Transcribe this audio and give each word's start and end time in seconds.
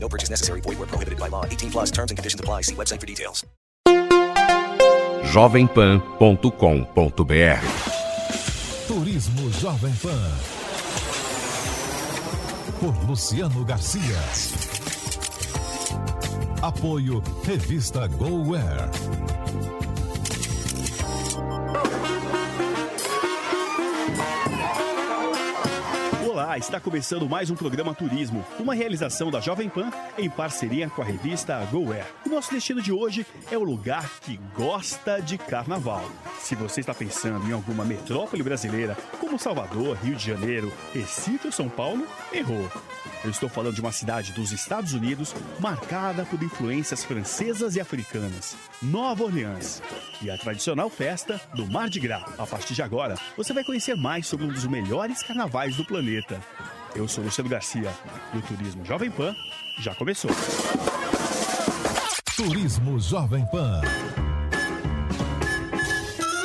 No 0.00 0.08
purchase 0.08 0.30
necessary. 0.30 0.62
Void 0.62 0.78
where 0.78 0.86
prohibited 0.86 1.18
by 1.18 1.28
law. 1.28 1.44
18 1.44 1.70
plus 1.70 1.90
terms 1.90 2.10
and 2.10 2.18
conditions 2.18 2.40
apply. 2.40 2.62
See 2.62 2.74
website 2.74 3.00
for 3.00 3.06
details. 3.06 3.44
jovempan.com.br 5.28 7.60
Turismo 8.88 9.44
Jovem 9.60 9.92
Pan. 10.00 10.32
Por 12.80 12.94
Luciano 13.06 13.62
Garcia. 13.64 14.18
Apoio 16.62 17.22
Revista 17.44 18.08
GoWare. 18.08 18.88
Está 26.58 26.80
começando 26.80 27.28
mais 27.28 27.50
um 27.50 27.54
programa 27.54 27.94
Turismo, 27.94 28.44
uma 28.58 28.74
realização 28.74 29.30
da 29.30 29.40
Jovem 29.40 29.68
Pan 29.68 29.90
em 30.18 30.28
parceria 30.28 30.90
com 30.90 31.00
a 31.00 31.04
revista 31.04 31.64
GoWare. 31.70 32.06
O 32.26 32.28
nosso 32.28 32.52
destino 32.52 32.82
de 32.82 32.92
hoje 32.92 33.24
é 33.50 33.56
o 33.56 33.62
lugar 33.62 34.10
que 34.20 34.38
gosta 34.56 35.22
de 35.22 35.38
carnaval. 35.38 36.04
Se 36.40 36.56
você 36.56 36.80
está 36.80 36.92
pensando 36.92 37.48
em 37.48 37.52
alguma 37.52 37.84
metrópole 37.84 38.42
brasileira, 38.42 38.96
como 39.20 39.38
Salvador, 39.38 39.96
Rio 40.02 40.16
de 40.16 40.26
Janeiro, 40.26 40.72
Recife 40.92 41.46
ou 41.46 41.52
São 41.52 41.68
Paulo, 41.68 42.06
errou. 42.32 42.68
Eu 43.24 43.30
estou 43.30 43.48
falando 43.48 43.74
de 43.74 43.80
uma 43.80 43.92
cidade 43.92 44.32
dos 44.32 44.52
Estados 44.52 44.92
Unidos 44.92 45.34
marcada 45.60 46.24
por 46.24 46.42
influências 46.42 47.04
francesas 47.04 47.76
e 47.76 47.80
africanas, 47.80 48.56
Nova 48.82 49.24
Orleans, 49.24 49.82
e 50.22 50.30
a 50.30 50.38
tradicional 50.38 50.90
festa 50.90 51.40
do 51.54 51.66
Mardi 51.66 52.00
Gras. 52.00 52.24
A 52.38 52.46
partir 52.46 52.74
de 52.74 52.82
agora, 52.82 53.16
você 53.36 53.52
vai 53.52 53.64
conhecer 53.64 53.96
mais 53.96 54.26
sobre 54.26 54.46
um 54.46 54.52
dos 54.52 54.66
melhores 54.66 55.22
carnavais 55.22 55.76
do 55.76 55.84
planeta. 55.84 56.40
Eu 56.94 57.06
sou 57.06 57.22
Luciano 57.22 57.48
Garcia 57.48 57.92
e 58.34 58.38
o 58.38 58.42
Turismo 58.42 58.84
Jovem 58.84 59.10
Pan 59.10 59.34
já 59.78 59.94
começou. 59.94 60.30
Turismo 62.36 62.98
Jovem 63.00 63.44
Pan. 63.46 63.80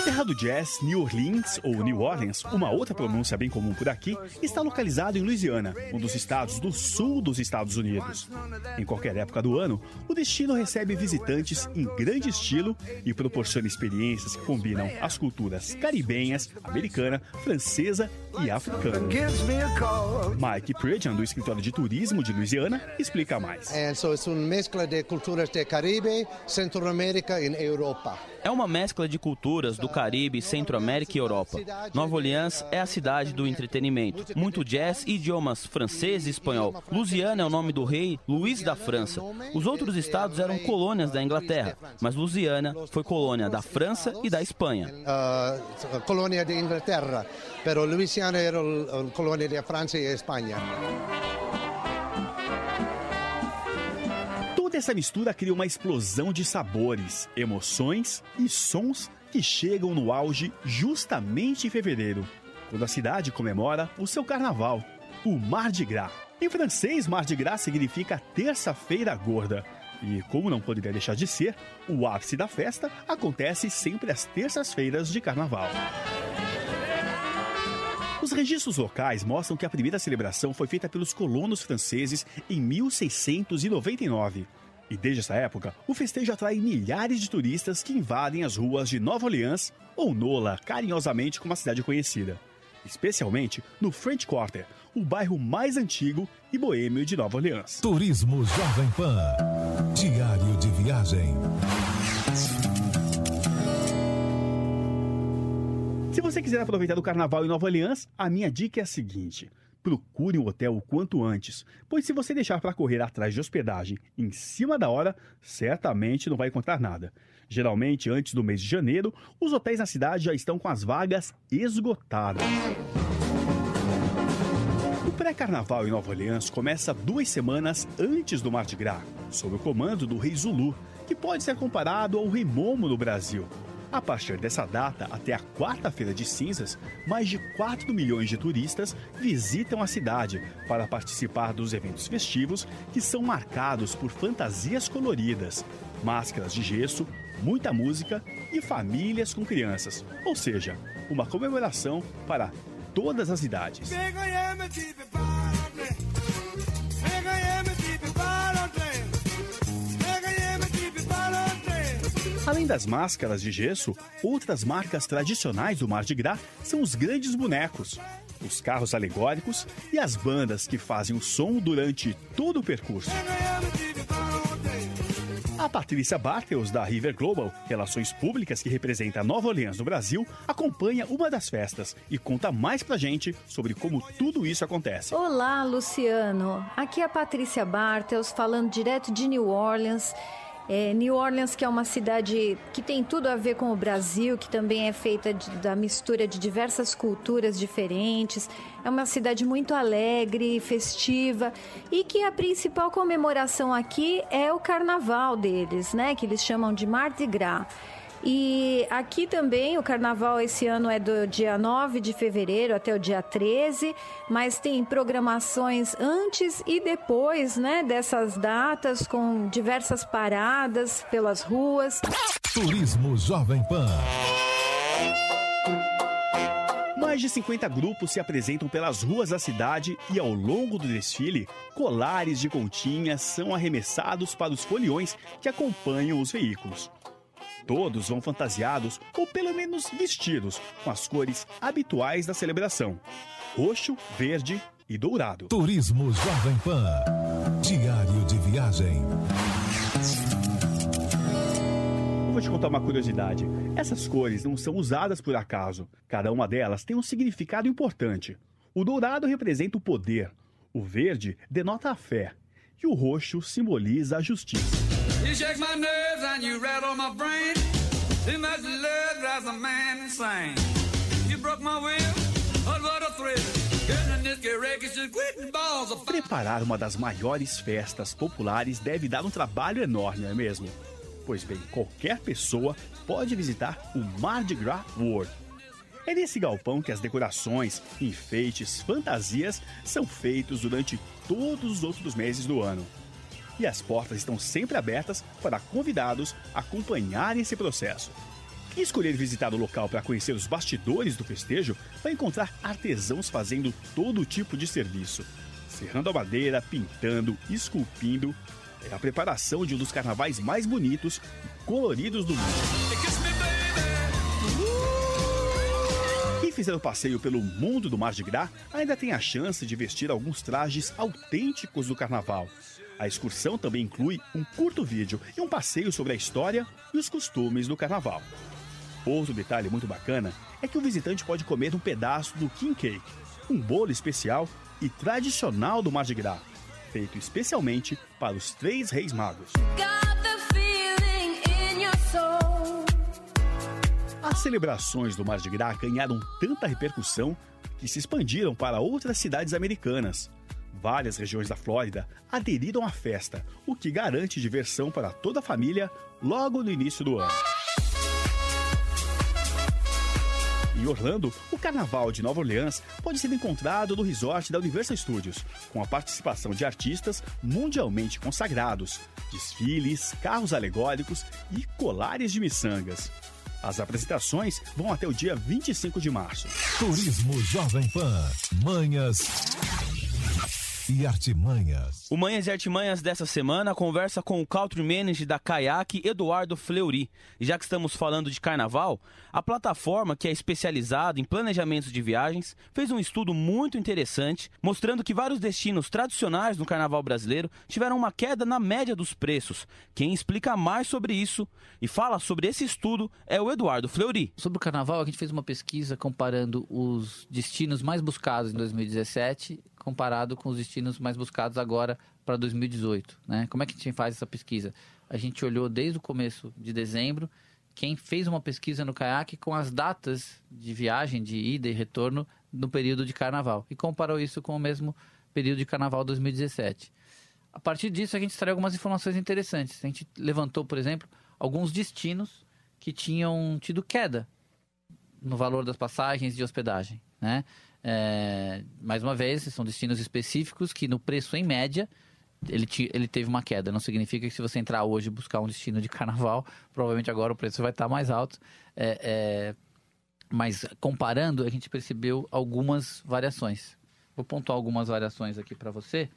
Terra 0.03 0.25
do 0.25 0.35
Jazz, 0.35 0.79
New 0.83 1.01
Orleans 1.01 1.59
ou 1.63 1.83
New 1.83 2.01
Orleans, 2.01 2.43
uma 2.45 2.69
outra 2.69 2.93
pronúncia 2.93 3.37
bem 3.37 3.49
comum 3.49 3.73
por 3.73 3.89
aqui, 3.89 4.17
está 4.41 4.61
localizado 4.61 5.17
em 5.17 5.21
Louisiana, 5.21 5.73
um 5.91 5.97
dos 5.97 6.13
estados 6.13 6.59
do 6.59 6.71
sul 6.71 7.21
dos 7.21 7.39
Estados 7.39 7.77
Unidos. 7.77 8.29
Em 8.77 8.85
qualquer 8.85 9.17
época 9.17 9.41
do 9.41 9.57
ano, 9.57 9.81
o 10.07 10.13
destino 10.13 10.53
recebe 10.53 10.95
visitantes 10.95 11.67
em 11.73 11.85
grande 11.95 12.29
estilo 12.29 12.75
e 13.05 13.13
proporciona 13.13 13.67
experiências 13.67 14.35
que 14.35 14.45
combinam 14.45 14.89
as 15.01 15.17
culturas 15.17 15.73
caribenhas, 15.75 16.49
americana, 16.63 17.21
francesa 17.43 18.09
e 18.41 18.49
africana. 18.49 18.99
Mike 20.35 20.73
Pridgeon, 20.73 21.15
do 21.15 21.23
escritório 21.23 21.61
de 21.61 21.71
turismo 21.71 22.23
de 22.23 22.33
Louisiana, 22.33 22.81
explica 22.97 23.39
mais. 23.39 23.71
It's 23.73 24.03
uma 24.27 24.35
mescla 24.35 24.87
de 24.87 25.03
culturas 25.03 25.49
de 25.49 25.63
Caribe, 25.65 26.27
Centroamérica 26.47 27.39
e 27.39 27.63
Europa. 27.63 28.17
É 28.43 28.51
uma 28.51 28.67
mescla 28.67 29.07
de 29.07 29.17
culturas 29.17 29.77
do 29.77 29.87
Caribe, 29.87 30.41
Centro-América 30.41 31.13
e 31.15 31.17
Europa. 31.17 31.59
Nova 31.93 32.15
Orleans 32.15 32.65
é 32.71 32.79
a 32.81 32.85
cidade 32.85 33.33
do 33.33 33.47
entretenimento. 33.47 34.37
Muito 34.37 34.65
jazz 34.65 35.03
e 35.07 35.15
idiomas 35.15 35.65
francês 35.65 36.27
e 36.27 36.29
espanhol. 36.29 36.83
Louisiana 36.91 37.43
é 37.43 37.45
o 37.45 37.49
nome 37.49 37.71
do 37.71 37.85
rei 37.85 38.19
Luís 38.27 38.61
da 38.61 38.75
França. 38.75 39.21
Os 39.53 39.65
outros 39.65 39.95
estados 39.95 40.39
eram 40.39 40.59
colônias 40.59 41.11
da 41.11 41.23
Inglaterra, 41.23 41.77
mas 42.01 42.15
Louisiana 42.15 42.75
foi 42.91 43.03
colônia 43.03 43.49
da 43.49 43.61
França 43.61 44.13
e 44.23 44.29
da 44.29 44.41
Espanha. 44.41 44.93
Uh, 44.93 46.01
colônia 46.01 46.43
de 46.43 46.53
Inglaterra, 46.53 47.25
pero 47.63 47.85
Louisiana 47.85 48.22
era 48.31 48.59
a 48.59 49.11
colônia 49.11 49.47
de 49.47 49.61
França 49.61 49.97
e 49.97 50.05
Espanha. 50.05 50.57
Toda 54.55 54.77
essa 54.77 54.93
mistura 54.93 55.33
cria 55.33 55.53
uma 55.53 55.65
explosão 55.65 56.31
de 56.31 56.45
sabores, 56.45 57.29
emoções 57.35 58.23
e 58.39 58.47
sons 58.47 59.11
que 59.31 59.41
chegam 59.41 59.93
no 59.93 60.11
auge 60.11 60.53
justamente 60.63 61.67
em 61.67 61.69
fevereiro, 61.69 62.27
quando 62.69 62.83
a 62.83 62.87
cidade 62.87 63.31
comemora 63.31 63.89
o 63.97 64.07
seu 64.07 64.23
carnaval, 64.23 64.83
o 65.25 65.37
Mardi 65.37 65.85
Gras. 65.85 66.11
Em 66.41 66.49
francês, 66.49 67.07
Mardi 67.07 67.35
Gras 67.35 67.61
significa 67.61 68.21
terça-feira 68.33 69.15
gorda. 69.15 69.63
E 70.01 70.21
como 70.23 70.49
não 70.49 70.59
poderia 70.59 70.91
deixar 70.91 71.15
de 71.15 71.25
ser, 71.25 71.55
o 71.87 72.05
ápice 72.05 72.35
da 72.35 72.47
festa 72.47 72.91
acontece 73.07 73.69
sempre 73.69 74.11
às 74.11 74.25
terças-feiras 74.25 75.09
de 75.09 75.21
carnaval. 75.21 75.69
Os 78.23 78.31
registros 78.31 78.77
locais 78.77 79.21
mostram 79.21 79.57
que 79.57 79.65
a 79.65 79.69
primeira 79.69 79.99
celebração 79.99 80.53
foi 80.53 80.65
feita 80.65 80.87
pelos 80.87 81.11
colonos 81.11 81.61
franceses 81.61 82.25
em 82.49 82.61
1699. 82.61 84.47
E 84.89 84.95
desde 84.95 85.19
essa 85.19 85.35
época, 85.35 85.75
o 85.85 85.93
festejo 85.93 86.31
atrai 86.31 86.55
milhares 86.55 87.19
de 87.19 87.29
turistas 87.29 87.83
que 87.83 87.91
invadem 87.91 88.45
as 88.45 88.55
ruas 88.55 88.87
de 88.87 88.97
Nova 88.97 89.25
Orleans, 89.25 89.73
ou 89.93 90.13
Nola, 90.13 90.57
carinhosamente 90.65 91.37
como 91.37 91.51
a 91.51 91.57
cidade 91.57 91.83
conhecida. 91.83 92.39
Especialmente 92.85 93.61
no 93.81 93.91
French 93.91 94.25
Quarter, 94.25 94.65
o 94.95 95.03
bairro 95.03 95.37
mais 95.37 95.75
antigo 95.75 96.25
e 96.53 96.57
boêmio 96.57 97.05
de 97.05 97.17
Nova 97.17 97.35
Orleans. 97.35 97.81
Turismo 97.81 98.45
Jovem 98.45 98.89
Pan. 98.91 99.35
Diário 99.95 100.57
de 100.59 100.69
viagem. 100.81 101.35
Se 106.13 106.21
você 106.21 106.43
quiser 106.43 106.61
aproveitar 106.61 106.97
o 106.99 107.01
carnaval 107.01 107.43
em 107.43 107.47
Nova 107.47 107.65
Orleans, 107.65 108.07
a 108.15 108.29
minha 108.29 108.51
dica 108.51 108.79
é 108.79 108.83
a 108.83 108.85
seguinte: 108.85 109.49
procure 109.81 110.37
um 110.37 110.45
hotel 110.45 110.77
o 110.77 110.81
quanto 110.81 111.23
antes, 111.23 111.65
pois 111.89 112.05
se 112.05 112.13
você 112.13 112.35
deixar 112.35 112.61
para 112.61 112.71
correr 112.71 113.01
atrás 113.01 113.33
de 113.33 113.39
hospedagem 113.39 113.97
em 114.15 114.31
cima 114.31 114.77
da 114.77 114.91
hora, 114.91 115.15
certamente 115.41 116.29
não 116.29 116.37
vai 116.37 116.49
encontrar 116.49 116.79
nada. 116.79 117.11
Geralmente, 117.49 118.11
antes 118.11 118.35
do 118.35 118.43
mês 118.43 118.61
de 118.61 118.67
janeiro, 118.67 119.11
os 119.41 119.53
hotéis 119.53 119.79
na 119.79 119.87
cidade 119.87 120.25
já 120.25 120.35
estão 120.35 120.59
com 120.59 120.67
as 120.67 120.83
vagas 120.83 121.33
esgotadas. 121.51 122.43
O 125.07 125.11
pré-carnaval 125.13 125.87
em 125.87 125.91
Nova 125.91 126.11
Orleans 126.11 126.47
começa 126.47 126.93
duas 126.93 127.27
semanas 127.27 127.87
antes 127.99 128.39
do 128.39 128.51
Mardi 128.51 128.75
Gras, 128.75 129.01
sob 129.31 129.55
o 129.55 129.59
comando 129.59 130.05
do 130.05 130.19
Rei 130.19 130.35
Zulu, 130.35 130.75
que 131.07 131.15
pode 131.15 131.41
ser 131.41 131.55
comparado 131.55 132.19
ao 132.19 132.29
Rei 132.29 132.45
Momo 132.45 132.87
no 132.87 132.97
Brasil. 132.97 133.47
A 133.93 134.01
partir 134.01 134.39
dessa 134.39 134.65
data 134.65 135.07
até 135.11 135.33
a 135.33 135.39
quarta-feira 135.39 136.15
de 136.15 136.25
cinzas, 136.25 136.79
mais 137.05 137.29
de 137.29 137.37
4 137.55 137.93
milhões 137.93 138.27
de 138.27 138.35
turistas 138.35 138.95
visitam 139.19 139.83
a 139.83 139.87
cidade 139.87 140.41
para 140.67 140.87
participar 140.87 141.53
dos 141.53 141.73
eventos 141.73 142.07
festivos 142.07 142.67
que 142.91 142.99
são 142.99 143.21
marcados 143.21 143.93
por 143.93 144.09
fantasias 144.09 144.89
coloridas, 144.89 145.63
máscaras 146.03 146.51
de 146.51 146.63
gesso, 146.63 147.05
muita 147.43 147.71
música 147.71 148.23
e 148.51 148.63
famílias 148.63 149.31
com 149.31 149.45
crianças. 149.45 150.03
Ou 150.25 150.35
seja, 150.35 150.75
uma 151.07 151.27
comemoração 151.27 152.01
para 152.25 152.51
todas 152.95 153.29
as 153.29 153.43
idades. 153.43 153.91
Além 162.45 162.67
das 162.67 162.85
máscaras 162.85 163.41
de 163.41 163.51
gesso, 163.53 163.95
outras 164.21 164.65
marcas 164.65 165.07
tradicionais 165.07 165.79
do 165.79 165.87
Mardi 165.87 166.13
Gras 166.13 166.39
são 166.61 166.81
os 166.81 166.93
grandes 166.93 167.35
bonecos, 167.35 167.97
os 168.45 168.59
carros 168.59 168.93
alegóricos 168.93 169.65
e 169.93 169.97
as 169.97 170.17
bandas 170.17 170.67
que 170.67 170.77
fazem 170.77 171.15
o 171.15 171.21
som 171.21 171.53
durante 171.53 172.13
todo 172.35 172.59
o 172.59 172.63
percurso. 172.63 173.11
A 175.57 175.69
Patrícia 175.69 176.17
Bartels, 176.17 176.69
da 176.69 176.83
River 176.83 177.15
Global, 177.15 177.49
Relações 177.67 178.11
Públicas 178.11 178.61
que 178.61 178.67
representa 178.67 179.23
Nova 179.23 179.47
Orleans 179.47 179.77
no 179.77 179.85
Brasil, 179.85 180.27
acompanha 180.45 181.05
uma 181.05 181.29
das 181.29 181.47
festas 181.47 181.95
e 182.11 182.17
conta 182.17 182.51
mais 182.51 182.83
pra 182.83 182.97
gente 182.97 183.33
sobre 183.47 183.73
como 183.73 184.01
tudo 184.17 184.45
isso 184.45 184.65
acontece. 184.65 185.15
Olá, 185.15 185.63
Luciano. 185.63 186.65
Aqui 186.75 186.99
é 186.99 187.05
a 187.05 187.09
Patrícia 187.09 187.63
Bartels 187.63 188.33
falando 188.33 188.69
direto 188.69 189.13
de 189.13 189.25
New 189.25 189.47
Orleans. 189.47 190.13
É, 190.67 190.93
New 190.93 191.15
Orleans, 191.15 191.55
que 191.55 191.65
é 191.65 191.69
uma 191.69 191.83
cidade 191.83 192.57
que 192.71 192.81
tem 192.81 193.03
tudo 193.03 193.27
a 193.27 193.35
ver 193.35 193.55
com 193.55 193.71
o 193.71 193.75
Brasil, 193.75 194.37
que 194.37 194.47
também 194.47 194.87
é 194.87 194.93
feita 194.93 195.33
de, 195.33 195.49
da 195.57 195.75
mistura 195.75 196.25
de 196.25 196.39
diversas 196.39 196.95
culturas 196.95 197.59
diferentes. 197.59 198.49
É 198.83 198.89
uma 198.89 199.05
cidade 199.05 199.45
muito 199.45 199.73
alegre, 199.73 200.59
festiva 200.61 201.51
e 201.91 202.03
que 202.03 202.23
a 202.23 202.31
principal 202.31 202.89
comemoração 202.91 203.73
aqui 203.73 204.21
é 204.29 204.53
o 204.53 204.59
carnaval 204.59 205.35
deles, 205.35 205.93
né? 205.93 206.15
Que 206.15 206.25
eles 206.25 206.43
chamam 206.43 206.73
de 206.73 206.87
Mardi 206.87 207.25
Gras. 207.27 207.65
E 208.25 208.87
aqui 208.89 209.27
também 209.27 209.77
o 209.77 209.83
carnaval 209.83 210.39
esse 210.39 210.65
ano 210.65 210.89
é 210.89 210.97
do 210.97 211.27
dia 211.27 211.57
9 211.57 211.99
de 211.99 212.13
fevereiro 212.13 212.73
até 212.73 212.95
o 212.95 212.99
dia 212.99 213.21
13, 213.21 213.93
mas 214.29 214.57
tem 214.57 214.83
programações 214.85 215.93
antes 215.99 216.63
e 216.65 216.79
depois, 216.79 217.57
né, 217.57 217.83
dessas 217.83 218.37
datas 218.37 219.05
com 219.05 219.49
diversas 219.49 220.05
paradas 220.05 221.05
pelas 221.11 221.41
ruas. 221.41 221.99
Turismo 222.53 223.17
Jovem 223.17 223.61
Pan. 223.63 223.87
Mais 226.97 227.19
de 227.19 227.27
50 227.27 227.67
grupos 227.67 228.11
se 228.11 228.19
apresentam 228.19 228.69
pelas 228.69 229.03
ruas 229.03 229.29
da 229.29 229.37
cidade 229.37 229.97
e 230.11 230.17
ao 230.17 230.33
longo 230.33 230.79
do 230.79 230.87
desfile, 230.87 231.47
colares 231.75 232.39
de 232.39 232.49
continhas 232.49 233.21
são 233.21 233.53
arremessados 233.53 234.33
para 234.33 234.53
os 234.53 234.63
foliões 234.63 235.17
que 235.41 235.49
acompanham 235.49 236.21
os 236.21 236.31
veículos. 236.31 236.89
Todos 237.65 238.09
vão 238.09 238.21
fantasiados 238.21 238.99
ou 239.17 239.25
pelo 239.25 239.53
menos 239.53 239.89
vestidos 239.97 240.59
com 240.83 240.91
as 240.91 241.07
cores 241.07 241.47
habituais 241.61 242.25
da 242.25 242.33
celebração: 242.33 242.99
roxo, 243.55 243.97
verde 244.17 244.61
e 244.89 244.97
dourado. 244.97 245.47
Turismo 245.47 246.11
Jovem 246.11 246.57
Pan. 246.63 246.85
Diário 247.61 248.25
de 248.25 248.37
viagem. 248.49 249.01
Eu 252.27 252.33
vou 252.33 252.41
te 252.41 252.49
contar 252.49 252.67
uma 252.67 252.81
curiosidade. 252.81 253.45
Essas 253.75 254.07
cores 254.07 254.43
não 254.43 254.57
são 254.57 254.75
usadas 254.75 255.21
por 255.21 255.35
acaso. 255.35 255.87
Cada 256.07 256.31
uma 256.31 256.47
delas 256.47 256.83
tem 256.83 256.95
um 256.95 257.03
significado 257.03 257.67
importante. 257.67 258.37
O 258.73 258.83
dourado 258.83 259.27
representa 259.27 259.77
o 259.77 259.81
poder, 259.81 260.31
o 260.73 260.81
verde 260.81 261.37
denota 261.49 261.91
a 261.91 261.95
fé 261.95 262.33
e 262.83 262.87
o 262.87 262.93
roxo 262.93 263.41
simboliza 263.41 264.17
a 264.17 264.21
justiça. 264.21 264.82
You 265.25 265.35
shake 265.35 265.57
my 265.57 265.75
nerves 265.75 266.23
and 266.23 266.43
you 266.43 266.59
rattle 266.59 266.95
my 266.95 267.13
brain. 267.13 267.55
Too 268.25 268.37
much 268.39 268.61
love 268.61 269.19
drives 269.19 269.45
a 269.45 269.53
man 269.53 270.03
insane. 270.03 270.55
You 271.27 271.37
broke 271.37 271.61
my 271.61 271.79
will, 271.79 272.13
but 272.65 272.81
what 272.81 273.01
a 273.01 273.11
thrill. 273.13 273.63
Preparar 276.05 276.63
uma 276.63 276.77
das 276.77 276.95
maiores 276.95 277.59
festas 277.59 278.13
populares 278.13 278.79
deve 278.79 279.09
dar 279.09 279.25
um 279.25 279.29
trabalho 279.29 279.83
enorme, 279.83 280.23
não 280.23 280.29
é 280.29 280.33
mesmo? 280.33 280.69
Pois 281.25 281.43
bem, 281.43 281.57
qualquer 281.69 282.19
pessoa 282.19 282.75
pode 283.05 283.35
visitar 283.35 283.77
o 283.93 283.99
Mardi 284.21 284.55
Gras 284.55 284.85
World. 284.97 285.31
É 286.07 286.13
nesse 286.13 286.39
galpão 286.39 286.81
que 286.81 286.91
as 286.91 287.01
decorações, 287.01 287.81
enfeites, 287.99 288.81
fantasias 288.81 289.61
são 289.83 290.05
feitos 290.05 290.61
durante 290.61 290.97
todos 291.27 291.79
os 291.79 291.83
outros 291.83 292.15
meses 292.15 292.45
do 292.45 292.61
ano 292.61 292.85
e 293.59 293.65
as 293.65 293.81
portas 293.81 294.17
estão 294.17 294.37
sempre 294.39 294.77
abertas 294.77 295.23
para 295.41 295.59
convidados 295.59 296.35
acompanharem 296.53 297.41
esse 297.41 297.55
processo. 297.55 298.11
E 298.75 298.81
escolher 298.81 299.13
visitar 299.13 299.53
o 299.53 299.57
local 299.57 299.87
para 299.87 300.01
conhecer 300.01 300.33
os 300.33 300.47
bastidores 300.47 301.15
do 301.15 301.23
festejo 301.23 301.77
vai 302.01 302.13
encontrar 302.13 302.51
artesãos 302.63 303.29
fazendo 303.29 303.73
todo 303.93 304.25
tipo 304.25 304.57
de 304.57 304.65
serviço. 304.65 305.23
Serrando 305.69 306.09
a 306.09 306.13
madeira, 306.13 306.61
pintando, 306.61 307.37
esculpindo. 307.49 308.33
É 308.89 308.93
a 308.93 308.99
preparação 308.99 309.65
de 309.65 309.75
um 309.75 309.77
dos 309.77 309.91
carnavais 309.91 310.39
mais 310.39 310.65
bonitos 310.65 311.21
e 311.45 311.65
coloridos 311.65 312.25
do 312.25 312.33
mundo. 312.33 312.83
Quem 316.41 316.51
fizer 316.51 316.73
o 316.73 316.79
passeio 316.79 317.19
pelo 317.19 317.41
mundo 317.41 317.89
do 317.89 317.97
Mardi 317.97 318.23
Gras 318.23 318.49
ainda 318.73 318.97
tem 318.97 319.11
a 319.11 319.19
chance 319.19 319.65
de 319.65 319.75
vestir 319.75 320.09
alguns 320.09 320.41
trajes 320.41 320.93
autênticos 320.97 321.87
do 321.87 321.95
carnaval, 321.95 322.49
a 322.97 323.07
excursão 323.07 323.57
também 323.57 323.83
inclui 323.83 324.19
um 324.33 324.43
curto 324.43 324.83
vídeo 324.83 325.19
e 325.37 325.41
um 325.41 325.47
passeio 325.47 325.91
sobre 325.91 326.13
a 326.13 326.15
história 326.15 326.65
e 326.93 326.97
os 326.97 327.09
costumes 327.09 327.67
do 327.67 327.75
carnaval. 327.75 328.21
Outro 329.05 329.33
detalhe 329.33 329.69
muito 329.69 329.87
bacana 329.87 330.31
é 330.61 330.67
que 330.67 330.77
o 330.77 330.81
visitante 330.81 331.25
pode 331.25 331.43
comer 331.43 331.75
um 331.75 331.79
pedaço 331.79 332.37
do 332.37 332.49
king 332.49 332.73
cake, 332.73 333.01
um 333.49 333.59
bolo 333.59 333.91
especial 333.91 334.47
e 334.81 334.87
tradicional 334.87 335.81
do 335.81 335.91
Mardi 335.91 336.13
Gras, 336.13 336.39
feito 336.91 337.17
especialmente 337.17 337.97
para 338.19 338.35
os 338.35 338.53
três 338.53 338.91
reis 338.91 339.11
magos. 339.11 339.51
As 344.21 344.39
celebrações 344.39 345.17
do 345.17 345.25
Mardi 345.25 345.49
Gras 345.49 345.77
ganharam 345.77 346.19
tanta 346.39 346.65
repercussão 346.65 347.35
que 347.77 347.87
se 347.87 347.99
expandiram 347.99 348.55
para 348.55 348.79
outras 348.79 349.17
cidades 349.17 349.53
americanas, 349.53 350.31
Várias 350.81 351.17
regiões 351.17 351.47
da 351.47 351.55
Flórida 351.55 352.07
aderiram 352.31 352.83
à 352.83 352.89
festa, 352.89 353.45
o 353.65 353.75
que 353.75 353.91
garante 353.91 354.41
diversão 354.41 354.89
para 354.89 355.11
toda 355.11 355.39
a 355.39 355.43
família 355.43 355.89
logo 356.21 356.63
no 356.63 356.71
início 356.71 357.05
do 357.05 357.19
ano. 357.19 357.31
Em 360.75 360.87
Orlando, 360.87 361.31
o 361.51 361.57
Carnaval 361.57 362.11
de 362.11 362.21
Nova 362.21 362.39
Orleans 362.39 362.81
pode 363.01 363.19
ser 363.19 363.31
encontrado 363.31 363.95
no 363.95 364.01
resort 364.01 364.51
da 364.51 364.59
Universal 364.59 364.97
Studios, 364.97 365.37
com 365.71 365.81
a 365.81 365.87
participação 365.87 366.51
de 366.51 366.65
artistas 366.65 367.23
mundialmente 367.41 368.19
consagrados, 368.19 368.99
desfiles, 369.31 370.13
carros 370.21 370.51
alegóricos 370.51 371.23
e 371.51 371.63
colares 371.77 372.33
de 372.33 372.39
miçangas. 372.39 373.11
As 373.61 373.79
apresentações 373.79 374.61
vão 374.75 374.91
até 374.91 375.07
o 375.07 375.13
dia 375.13 375.35
25 375.35 376.01
de 376.01 376.09
março. 376.09 376.49
Turismo 376.79 377.39
Jovem 377.43 377.87
Pan. 377.89 378.29
Manhas 378.61 379.53
e 380.93 381.07
artimanhas. 381.07 382.07
O 382.11 382.15
Manhas 382.15 382.45
e 382.45 382.51
Artimanhas 382.51 383.01
dessa 383.01 383.25
semana 383.25 383.73
conversa 383.73 384.21
com 384.21 384.39
o 384.39 384.45
Country 384.45 384.83
Manager 384.83 385.25
da 385.25 385.39
Kayak, 385.39 386.01
Eduardo 386.05 386.55
Fleury. 386.55 387.09
E 387.39 387.45
já 387.45 387.57
que 387.57 387.63
estamos 387.63 387.95
falando 387.95 388.29
de 388.29 388.39
carnaval, 388.39 389.01
a 389.31 389.41
plataforma, 389.41 390.15
que 390.15 390.27
é 390.27 390.31
especializada 390.31 391.19
em 391.19 391.23
planejamentos 391.23 391.91
de 391.91 391.99
viagens, 391.99 392.55
fez 392.73 392.91
um 392.91 392.99
estudo 392.99 393.33
muito 393.33 393.75
interessante 393.75 394.51
mostrando 394.61 395.03
que 395.03 395.15
vários 395.15 395.39
destinos 395.39 395.89
tradicionais 395.89 396.57
no 396.59 396.65
carnaval 396.65 397.01
brasileiro 397.01 397.49
tiveram 397.67 397.97
uma 397.97 398.11
queda 398.11 398.45
na 398.45 398.59
média 398.59 398.95
dos 398.95 399.13
preços. 399.15 399.67
Quem 399.95 400.13
explica 400.13 400.55
mais 400.55 400.87
sobre 400.87 401.15
isso 401.15 401.47
e 401.81 401.87
fala 401.87 402.19
sobre 402.19 402.47
esse 402.47 402.63
estudo 402.63 403.11
é 403.25 403.41
o 403.41 403.51
Eduardo 403.51 403.89
Fleury. 403.89 404.31
Sobre 404.37 404.57
o 404.57 404.59
carnaval, 404.59 405.01
a 405.01 405.05
gente 405.05 405.17
fez 405.17 405.31
uma 405.31 405.43
pesquisa 405.43 405.97
comparando 405.97 406.67
os 406.69 407.27
destinos 407.31 407.81
mais 407.81 407.99
buscados 407.99 408.53
em 408.53 408.55
2017 408.55 409.59
comparado 409.83 410.35
com 410.35 410.49
os 410.49 410.57
destinos 410.57 410.97
mais 410.97 411.17
buscados 411.17 411.57
agora 411.57 411.97
para 412.25 412.37
2018. 412.37 413.19
Né? 413.27 413.47
Como 413.49 413.63
é 413.63 413.65
que 413.65 413.73
a 413.73 413.77
gente 413.77 413.91
faz 413.91 414.15
essa 414.15 414.25
pesquisa? 414.25 414.73
A 415.09 415.17
gente 415.17 415.43
olhou 415.43 415.67
desde 415.67 415.97
o 415.97 416.01
começo 416.01 416.53
de 416.57 416.71
dezembro 416.71 417.29
quem 417.75 417.95
fez 417.95 418.27
uma 418.27 418.39
pesquisa 418.39 418.85
no 418.85 418.93
caiaque 418.93 419.35
com 419.35 419.53
as 419.53 419.71
datas 419.71 420.41
de 420.49 420.73
viagem, 420.73 421.23
de 421.23 421.37
ida 421.37 421.67
e 421.67 421.71
retorno 421.71 422.27
no 422.51 422.69
período 422.69 423.05
de 423.05 423.13
carnaval 423.13 423.65
e 423.69 423.75
comparou 423.75 424.19
isso 424.19 424.41
com 424.41 424.55
o 424.55 424.59
mesmo 424.59 424.95
período 425.33 425.57
de 425.57 425.65
carnaval 425.65 426.03
2017. 426.03 426.93
A 427.51 427.59
partir 427.59 427.89
disso, 427.89 428.15
a 428.15 428.19
gente 428.19 428.31
extraiu 428.31 428.53
algumas 428.53 428.73
informações 428.73 429.15
interessantes. 429.15 429.83
A 429.83 429.87
gente 429.87 430.07
levantou, 430.17 430.63
por 430.65 430.77
exemplo, 430.77 431.07
alguns 431.39 431.71
destinos 431.71 432.45
que 432.79 432.91
tinham 432.91 433.57
tido 433.59 433.83
queda 433.83 434.27
no 435.21 435.37
valor 435.37 435.63
das 435.63 435.77
passagens 435.77 436.35
de 436.35 436.43
hospedagem. 436.43 437.01
Né? 437.21 437.43
É, 437.83 438.63
mais 438.81 439.03
uma 439.03 439.13
vez, 439.13 439.43
são 439.43 439.65
destinos 439.65 439.99
específicos 439.99 440.71
que 440.71 440.87
no 440.87 440.97
preço 440.97 441.35
em 441.35 441.43
média 441.43 441.89
ele, 442.49 442.65
te, 442.65 442.89
ele 442.93 443.07
teve 443.07 443.27
uma 443.27 443.43
queda. 443.43 443.71
Não 443.71 443.79
significa 443.79 444.27
que 444.27 444.33
se 444.33 444.41
você 444.41 444.59
entrar 444.59 444.83
hoje 444.83 445.07
e 445.07 445.09
buscar 445.09 445.41
um 445.41 445.47
destino 445.47 445.81
de 445.81 445.89
carnaval, 445.89 446.45
provavelmente 446.73 447.11
agora 447.11 447.33
o 447.33 447.35
preço 447.35 447.61
vai 447.61 447.71
estar 447.71 447.87
mais 447.87 448.09
alto. 448.09 448.39
É, 448.75 448.99
é, 449.01 449.55
mas 450.31 450.65
comparando, 450.79 451.43
a 451.43 451.49
gente 451.49 451.69
percebeu 451.69 452.27
algumas 452.31 453.01
variações. 453.05 453.77
Vou 454.15 454.23
pontuar 454.23 454.55
algumas 454.55 454.87
variações 454.87 455.37
aqui 455.37 455.55
para 455.55 455.71
você. 455.71 456.09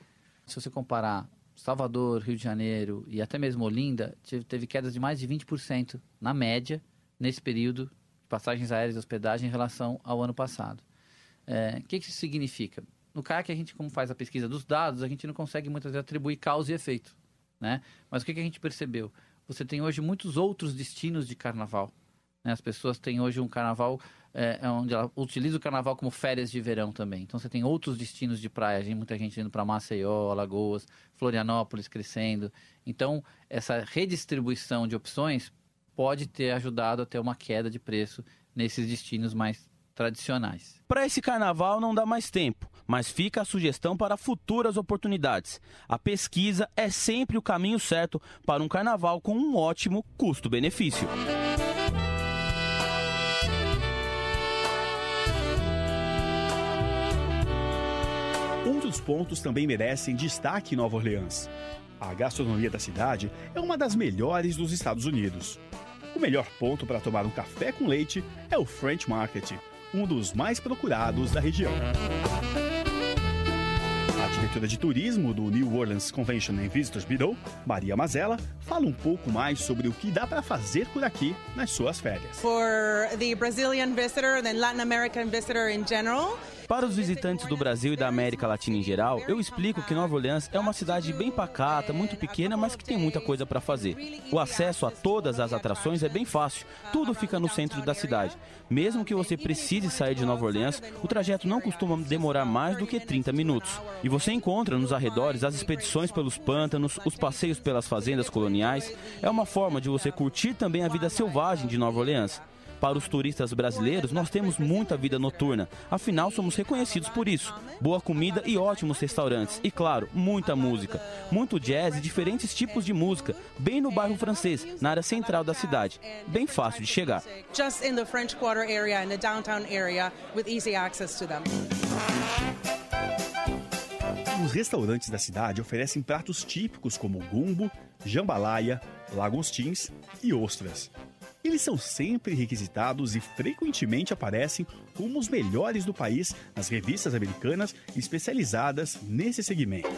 Se 0.46 0.60
você 0.60 0.70
comparar 0.70 1.28
Salvador, 1.54 2.22
Rio 2.22 2.36
de 2.36 2.42
Janeiro 2.42 3.04
e 3.08 3.20
até 3.20 3.38
mesmo 3.38 3.64
Olinda, 3.64 4.16
teve 4.46 4.66
quedas 4.66 4.92
de 4.92 5.00
mais 5.00 5.18
de 5.18 5.26
20% 5.26 6.00
na 6.20 6.32
média 6.32 6.82
nesse 7.18 7.40
período 7.40 7.86
de 7.86 8.28
passagens 8.28 8.70
aéreas 8.70 8.94
e 8.94 8.98
hospedagem 8.98 9.48
em 9.48 9.50
relação 9.50 9.98
ao 10.04 10.22
ano 10.22 10.34
passado. 10.34 10.82
O 11.46 11.52
é, 11.52 11.80
que, 11.86 12.00
que 12.00 12.08
isso 12.08 12.18
significa? 12.18 12.82
No 13.14 13.22
CAC, 13.22 13.50
a 13.50 13.54
gente, 13.54 13.74
como 13.74 13.88
faz 13.88 14.10
a 14.10 14.14
pesquisa 14.14 14.48
dos 14.48 14.64
dados, 14.64 15.02
a 15.02 15.08
gente 15.08 15.26
não 15.26 15.34
consegue 15.34 15.70
muitas 15.70 15.92
vezes 15.92 16.00
atribuir 16.00 16.36
causa 16.36 16.72
e 16.72 16.74
efeito. 16.74 17.16
Né? 17.60 17.80
Mas 18.10 18.22
o 18.22 18.26
que, 18.26 18.34
que 18.34 18.40
a 18.40 18.42
gente 18.42 18.60
percebeu? 18.60 19.12
Você 19.48 19.64
tem 19.64 19.80
hoje 19.80 20.00
muitos 20.00 20.36
outros 20.36 20.74
destinos 20.74 21.26
de 21.26 21.34
carnaval. 21.34 21.92
Né? 22.44 22.52
As 22.52 22.60
pessoas 22.60 22.98
têm 22.98 23.20
hoje 23.20 23.40
um 23.40 23.48
carnaval 23.48 24.00
é, 24.34 24.58
é 24.60 24.68
onde 24.68 24.92
ela 24.92 25.10
utiliza 25.16 25.56
o 25.56 25.60
carnaval 25.60 25.96
como 25.96 26.10
férias 26.10 26.50
de 26.50 26.60
verão 26.60 26.92
também. 26.92 27.22
Então 27.22 27.40
você 27.40 27.48
tem 27.48 27.64
outros 27.64 27.96
destinos 27.96 28.38
de 28.38 28.50
praia, 28.50 28.84
tem 28.84 28.94
muita 28.94 29.16
gente 29.16 29.40
indo 29.40 29.48
para 29.48 29.64
Maceió, 29.64 30.30
Alagoas, 30.30 30.86
Florianópolis 31.14 31.88
crescendo. 31.88 32.52
Então 32.84 33.24
essa 33.48 33.82
redistribuição 33.82 34.86
de 34.86 34.94
opções 34.94 35.50
pode 35.94 36.26
ter 36.26 36.50
ajudado 36.50 37.00
a 37.00 37.06
ter 37.06 37.18
uma 37.18 37.34
queda 37.34 37.70
de 37.70 37.78
preço 37.78 38.22
nesses 38.54 38.86
destinos 38.86 39.32
mais 39.32 39.66
tradicionais. 39.96 40.78
Para 40.86 41.06
esse 41.06 41.20
carnaval 41.20 41.80
não 41.80 41.94
dá 41.94 42.06
mais 42.06 42.30
tempo, 42.30 42.70
mas 42.86 43.10
fica 43.10 43.40
a 43.40 43.44
sugestão 43.44 43.96
para 43.96 44.16
futuras 44.16 44.76
oportunidades. 44.76 45.60
A 45.88 45.98
pesquisa 45.98 46.68
é 46.76 46.88
sempre 46.90 47.36
o 47.36 47.42
caminho 47.42 47.80
certo 47.80 48.22
para 48.44 48.62
um 48.62 48.68
carnaval 48.68 49.20
com 49.20 49.34
um 49.34 49.56
ótimo 49.56 50.04
custo-benefício. 50.16 51.08
Outros 58.66 59.00
pontos 59.00 59.40
também 59.40 59.66
merecem 59.66 60.14
destaque 60.14 60.74
em 60.74 60.76
Nova 60.76 60.96
Orleans. 60.96 61.48
A 61.98 62.12
gastronomia 62.12 62.68
da 62.68 62.78
cidade 62.78 63.32
é 63.54 63.60
uma 63.60 63.78
das 63.78 63.94
melhores 63.94 64.56
dos 64.56 64.72
Estados 64.72 65.06
Unidos. 65.06 65.58
O 66.14 66.20
melhor 66.20 66.46
ponto 66.58 66.84
para 66.84 67.00
tomar 67.00 67.24
um 67.24 67.30
café 67.30 67.72
com 67.72 67.86
leite 67.86 68.22
é 68.50 68.58
o 68.58 68.66
French 68.66 69.08
Market, 69.08 69.52
um 69.94 70.06
dos 70.06 70.32
mais 70.32 70.60
procurados 70.60 71.32
da 71.32 71.40
região. 71.40 71.72
A 74.22 74.28
diretora 74.28 74.66
de 74.66 74.78
turismo 74.78 75.32
do 75.32 75.42
New 75.42 75.76
Orleans 75.76 76.10
Convention 76.10 76.54
and 76.54 76.68
Visitors 76.68 77.04
Bureau, 77.04 77.36
Maria 77.64 77.96
Mazella, 77.96 78.36
fala 78.60 78.86
um 78.86 78.92
pouco 78.92 79.30
mais 79.30 79.60
sobre 79.60 79.88
o 79.88 79.92
que 79.92 80.10
dá 80.10 80.26
para 80.26 80.42
fazer 80.42 80.86
por 80.88 81.04
aqui 81.04 81.34
nas 81.54 81.70
suas 81.70 82.00
férias. 82.00 82.38
For 82.40 83.08
the 83.18 83.34
Brazilian 83.34 83.94
visitor 83.94 84.38
and 84.44 84.58
Latin 84.58 84.80
American 84.80 85.28
visitor 85.28 85.70
in 85.70 85.86
general, 85.86 86.38
para 86.66 86.84
os 86.84 86.96
visitantes 86.96 87.46
do 87.46 87.56
Brasil 87.56 87.92
e 87.92 87.96
da 87.96 88.08
América 88.08 88.46
Latina 88.46 88.76
em 88.76 88.82
geral, 88.82 89.22
eu 89.28 89.38
explico 89.38 89.82
que 89.82 89.94
Nova 89.94 90.14
Orleans 90.14 90.50
é 90.52 90.58
uma 90.58 90.72
cidade 90.72 91.12
bem 91.12 91.30
pacata, 91.30 91.92
muito 91.92 92.16
pequena, 92.16 92.56
mas 92.56 92.74
que 92.74 92.84
tem 92.84 92.98
muita 92.98 93.20
coisa 93.20 93.46
para 93.46 93.60
fazer. 93.60 94.20
O 94.32 94.38
acesso 94.38 94.84
a 94.84 94.90
todas 94.90 95.38
as 95.38 95.52
atrações 95.52 96.02
é 96.02 96.08
bem 96.08 96.24
fácil, 96.24 96.66
tudo 96.92 97.14
fica 97.14 97.38
no 97.38 97.48
centro 97.48 97.80
da 97.82 97.94
cidade. 97.94 98.36
Mesmo 98.68 99.04
que 99.04 99.14
você 99.14 99.36
precise 99.36 99.90
sair 99.90 100.14
de 100.14 100.24
Nova 100.24 100.44
Orleans, 100.44 100.82
o 101.02 101.06
trajeto 101.06 101.46
não 101.46 101.60
costuma 101.60 101.96
demorar 101.96 102.44
mais 102.44 102.76
do 102.76 102.86
que 102.86 102.98
30 102.98 103.32
minutos. 103.32 103.80
E 104.02 104.08
você 104.08 104.32
encontra 104.32 104.76
nos 104.76 104.92
arredores 104.92 105.44
as 105.44 105.54
expedições 105.54 106.10
pelos 106.10 106.36
pântanos, 106.36 106.98
os 107.04 107.16
passeios 107.16 107.60
pelas 107.60 107.86
fazendas 107.86 108.28
coloniais. 108.28 108.92
É 109.22 109.30
uma 109.30 109.46
forma 109.46 109.80
de 109.80 109.88
você 109.88 110.10
curtir 110.10 110.54
também 110.54 110.84
a 110.84 110.88
vida 110.88 111.08
selvagem 111.08 111.68
de 111.68 111.78
Nova 111.78 112.00
Orleans. 112.00 112.40
Para 112.80 112.98
os 112.98 113.08
turistas 113.08 113.52
brasileiros, 113.52 114.12
nós 114.12 114.30
temos 114.30 114.58
muita 114.58 114.96
vida 114.96 115.18
noturna, 115.18 115.68
afinal 115.90 116.30
somos 116.30 116.54
reconhecidos 116.54 117.08
por 117.08 117.28
isso. 117.28 117.54
Boa 117.80 118.00
comida 118.00 118.42
e 118.44 118.56
ótimos 118.58 118.98
restaurantes, 118.98 119.60
e 119.62 119.70
claro, 119.70 120.08
muita 120.12 120.54
música. 120.54 121.00
Muito 121.30 121.58
jazz 121.58 121.96
e 121.96 122.00
diferentes 122.00 122.54
tipos 122.54 122.84
de 122.84 122.92
música, 122.92 123.34
bem 123.58 123.80
no 123.80 123.90
bairro 123.90 124.16
francês, 124.16 124.66
na 124.80 124.90
área 124.90 125.02
central 125.02 125.42
da 125.42 125.54
cidade. 125.54 126.00
Bem 126.26 126.46
fácil 126.46 126.82
de 126.82 126.86
chegar. 126.86 127.22
Just 127.54 127.84
in 127.84 127.94
the 127.94 128.04
French 128.04 128.36
Quarter 128.36 128.62
area, 128.62 129.02
in 129.02 129.08
the 129.08 129.16
downtown 129.16 129.64
area, 129.70 130.12
with 130.34 130.46
easy 130.46 130.74
access 130.74 131.18
to 131.18 131.26
them. 131.26 131.42
Os 134.44 134.52
restaurantes 134.52 135.08
da 135.08 135.18
cidade 135.18 135.60
oferecem 135.60 136.02
pratos 136.02 136.44
típicos 136.44 136.96
como 136.96 137.18
gumbo, 137.32 137.70
jambalaya, 138.04 138.80
lagostins 139.12 139.90
e 140.22 140.32
ostras. 140.32 140.90
Eles 141.46 141.62
são 141.62 141.78
sempre 141.78 142.34
requisitados 142.34 143.14
e 143.14 143.20
frequentemente 143.20 144.12
aparecem 144.12 144.66
como 144.94 145.16
os 145.16 145.28
melhores 145.28 145.84
do 145.84 145.94
país 145.94 146.34
nas 146.56 146.68
revistas 146.68 147.14
americanas 147.14 147.72
especializadas 147.94 148.98
nesse 149.04 149.44
segmento. 149.44 149.88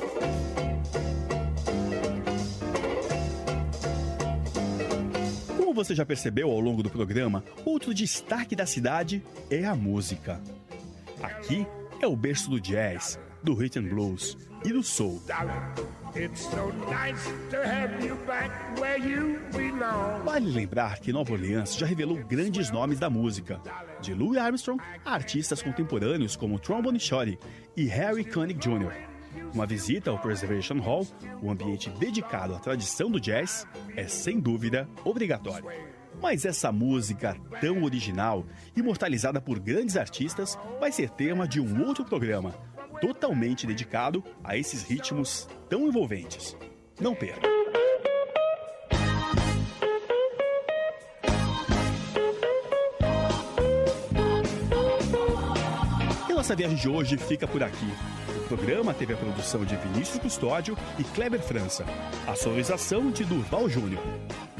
Como 5.57 5.73
você 5.73 5.95
já 5.95 6.05
percebeu 6.05 6.50
ao 6.50 6.61
longo 6.61 6.83
do 6.83 6.90
programa, 6.90 7.43
outro 7.64 7.95
destaque 7.95 8.55
da 8.55 8.67
cidade 8.67 9.23
é 9.50 9.64
a 9.64 9.75
música. 9.75 10.43
Aqui 11.23 11.67
é 11.99 12.07
o 12.07 12.14
berço 12.14 12.50
do 12.50 12.61
jazz, 12.61 13.19
do 13.42 13.54
rhythm 13.54 13.80
and 13.80 13.88
blues 13.88 14.37
e 14.64 14.73
do 14.73 14.83
soul. 14.83 15.23
Vale 20.25 20.50
lembrar 20.50 20.99
que 20.99 21.12
Nova 21.12 21.33
Orleans 21.33 21.76
já 21.76 21.87
revelou 21.87 22.16
grandes 22.25 22.71
nomes 22.71 22.99
da 22.99 23.09
música, 23.09 23.61
de 24.00 24.14
Louis 24.14 24.38
Armstrong 24.38 24.83
a 25.04 25.12
artistas 25.12 25.62
contemporâneos 25.62 26.35
como 26.37 26.59
Trombone 26.59 26.99
Shorty 26.99 27.38
e 27.76 27.85
Harry 27.87 28.25
Connick 28.25 28.59
Jr. 28.59 28.92
Uma 29.54 29.66
visita 29.66 30.11
ao 30.11 30.18
Preservation 30.18 30.78
Hall, 30.80 31.07
o 31.42 31.50
ambiente 31.50 31.90
dedicado 31.90 32.54
à 32.54 32.59
tradição 32.59 33.11
do 33.11 33.21
jazz, 33.21 33.66
é 33.97 34.07
sem 34.09 34.40
dúvida 34.40 34.88
obrigatória. 35.04 35.71
Mas 36.21 36.45
essa 36.45 36.73
música 36.73 37.37
tão 37.61 37.83
original, 37.85 38.45
imortalizada 38.75 39.40
por 39.40 39.61
grandes 39.61 39.97
artistas, 39.97 40.59
vai 40.80 40.90
ser 40.90 41.11
tema 41.11 41.47
de 41.47 41.61
um 41.61 41.87
outro 41.87 42.04
programa, 42.04 42.54
totalmente 43.00 43.67
dedicado 43.67 44.23
a 44.43 44.57
esses 44.57 44.83
ritmos 44.83 45.49
tão 45.69 45.87
envolventes. 45.87 46.57
Não 47.00 47.14
perca! 47.14 47.49
E 56.28 56.33
nossa 56.33 56.57
viagem 56.57 56.76
de 56.76 56.88
hoje 56.88 57.17
fica 57.17 57.47
por 57.47 57.62
aqui. 57.62 57.88
O 58.37 58.49
programa 58.49 58.95
teve 58.95 59.12
a 59.12 59.17
produção 59.17 59.64
de 59.64 59.76
Vinícius 59.76 60.19
Custódio 60.19 60.76
e 60.99 61.05
Kleber 61.05 61.40
França, 61.40 61.85
a 62.26 62.35
sonorização 62.35 63.11
de 63.11 63.25
Durval 63.25 63.69
Júnior. 63.69 64.02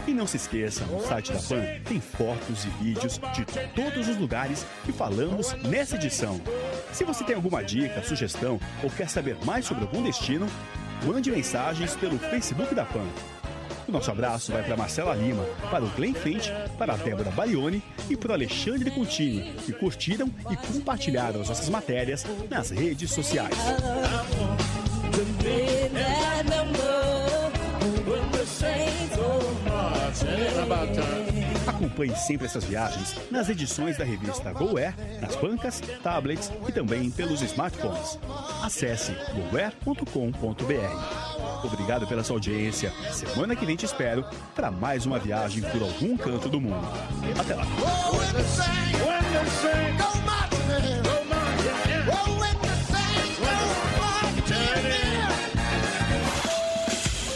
E 0.07 0.14
não 0.14 0.26
se 0.26 0.37
esqueça, 0.37 0.87
no 0.87 1.00
site 1.00 1.33
da 1.33 1.38
PAN 1.38 1.64
tem 1.85 2.00
fotos 2.00 2.64
e 2.64 2.68
vídeos 2.83 3.21
de 3.35 3.45
todos 3.75 4.09
os 4.09 4.16
lugares 4.16 4.66
que 4.85 4.92
falamos 4.92 5.52
nessa 5.64 5.97
edição. 5.97 6.40
Se 6.92 7.04
você 7.04 7.25
tem 7.25 7.37
alguma 7.37 7.62
dica, 7.62 8.02
sugestão 8.02 8.59
ou 8.83 8.90
quer 8.90 9.09
saber 9.09 9.37
mais 9.45 9.64
sobre 9.64 9.85
algum 9.85 10.02
destino, 10.02 10.47
mande 11.04 11.30
mensagens 11.30 11.95
pelo 11.97 12.18
Facebook 12.18 12.75
da 12.75 12.85
PAN. 12.85 13.07
O 13.88 13.92
nosso 13.92 14.11
abraço 14.11 14.52
vai 14.52 14.62
para 14.62 14.76
Marcela 14.76 15.14
Lima, 15.14 15.42
para 15.71 15.83
o 15.83 15.88
Glenn 15.88 16.12
Finch, 16.12 16.52
para 16.76 16.92
a 16.92 16.97
Débora 16.97 17.30
Barioni 17.30 17.83
e 18.11 18.16
para 18.16 18.33
o 18.33 18.35
Alexandre 18.35 18.90
Contini, 18.90 19.54
que 19.64 19.73
curtiram 19.73 20.28
e 20.50 20.57
compartilharam 20.57 21.40
as 21.40 21.49
nossas 21.49 21.71
matérias 21.71 22.26
nas 22.50 22.71
redes 22.71 23.11
sociais. 23.11 23.57
Acompanhe 31.98 32.14
sempre 32.14 32.46
essas 32.46 32.62
viagens 32.62 33.16
nas 33.28 33.48
edições 33.48 33.98
da 33.98 34.04
revista 34.04 34.52
GoAir, 34.52 34.94
nas 35.20 35.34
bancas, 35.34 35.80
tablets 36.00 36.48
e 36.68 36.70
também 36.70 37.10
pelos 37.10 37.42
smartphones. 37.42 38.20
Acesse 38.62 39.12
goair.com.br. 39.50 40.04
Obrigado 41.64 42.06
pela 42.06 42.22
sua 42.22 42.36
audiência. 42.36 42.92
Semana 43.12 43.56
que 43.56 43.66
vem 43.66 43.74
te 43.74 43.84
espero 43.84 44.24
para 44.54 44.70
mais 44.70 45.06
uma 45.06 45.18
viagem 45.18 45.60
por 45.60 45.82
algum 45.82 46.16
canto 46.16 46.48
do 46.48 46.60
mundo. 46.60 46.86
Até 47.36 47.56
lá. 47.56 47.64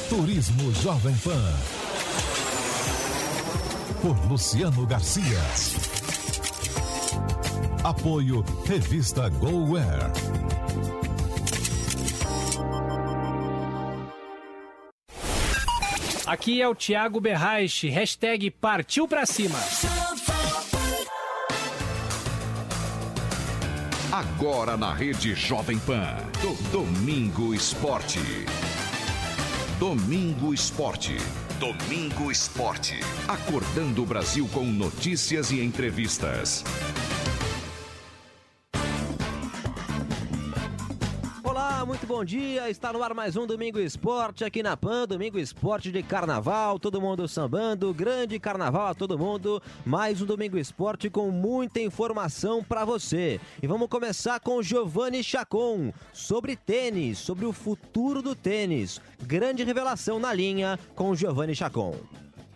Turismo 0.09 0.73
Jovem 0.73 1.17
Pan. 1.17 1.82
Por 4.03 4.19
Luciano 4.29 4.85
Garcia. 4.85 5.39
Apoio 7.85 8.45
Revista 8.67 9.29
GoWare. 9.29 10.11
Aqui 16.27 16.61
é 16.61 16.69
o 16.69 16.75
Thiago 16.75 17.21
Berraich, 17.21 17.89
hashtag 17.89 18.51
partiu 18.51 19.07
pra 19.07 19.25
cima. 19.25 19.59
Agora 24.11 24.77
na 24.77 24.93
rede 24.93 25.37
Jovem 25.37 25.79
Pan, 25.79 26.17
do 26.41 26.55
Domingo 26.73 27.55
Esporte. 27.55 28.19
Domingo 29.79 30.53
Esporte. 30.53 31.17
Domingo 31.63 32.29
Esporte. 32.29 32.99
Acordando 33.29 34.03
o 34.03 34.05
Brasil 34.05 34.49
com 34.53 34.65
notícias 34.65 35.53
e 35.53 35.61
entrevistas. 35.61 36.65
Bom 42.23 42.25
dia. 42.25 42.71
Está 42.71 42.93
no 42.93 43.03
ar 43.03 43.13
mais 43.15 43.35
um 43.35 43.49
Domingo 43.49 43.81
Esporte 43.81 44.45
aqui 44.45 44.63
na 44.63 44.77
PAN. 44.77 45.09
Domingo 45.09 45.41
Esporte 45.41 45.91
de 45.91 46.05
Carnaval, 46.05 46.79
todo 46.79 47.01
mundo 47.01 47.27
sambando. 47.27 47.93
Grande 47.93 48.39
Carnaval 48.39 48.87
a 48.87 48.95
todo 48.95 49.19
mundo. 49.19 49.61
Mais 49.85 50.23
um 50.23 50.25
Domingo 50.25 50.57
Esporte 50.57 51.11
com 51.11 51.33
muita 51.33 51.81
informação 51.81 52.63
para 52.63 52.85
você. 52.85 53.41
E 53.61 53.67
vamos 53.67 53.89
começar 53.89 54.39
com 54.39 54.63
Giovanni 54.63 55.21
Chacon 55.25 55.93
sobre 56.13 56.55
tênis, 56.55 57.19
sobre 57.19 57.45
o 57.45 57.53
futuro 57.53 58.23
do 58.23 58.37
tênis. 58.37 59.01
Grande 59.21 59.65
revelação 59.65 60.21
na 60.21 60.33
linha 60.33 60.79
com 60.95 61.17
Giovanni 61.17 61.57
Chacon. 61.57 61.97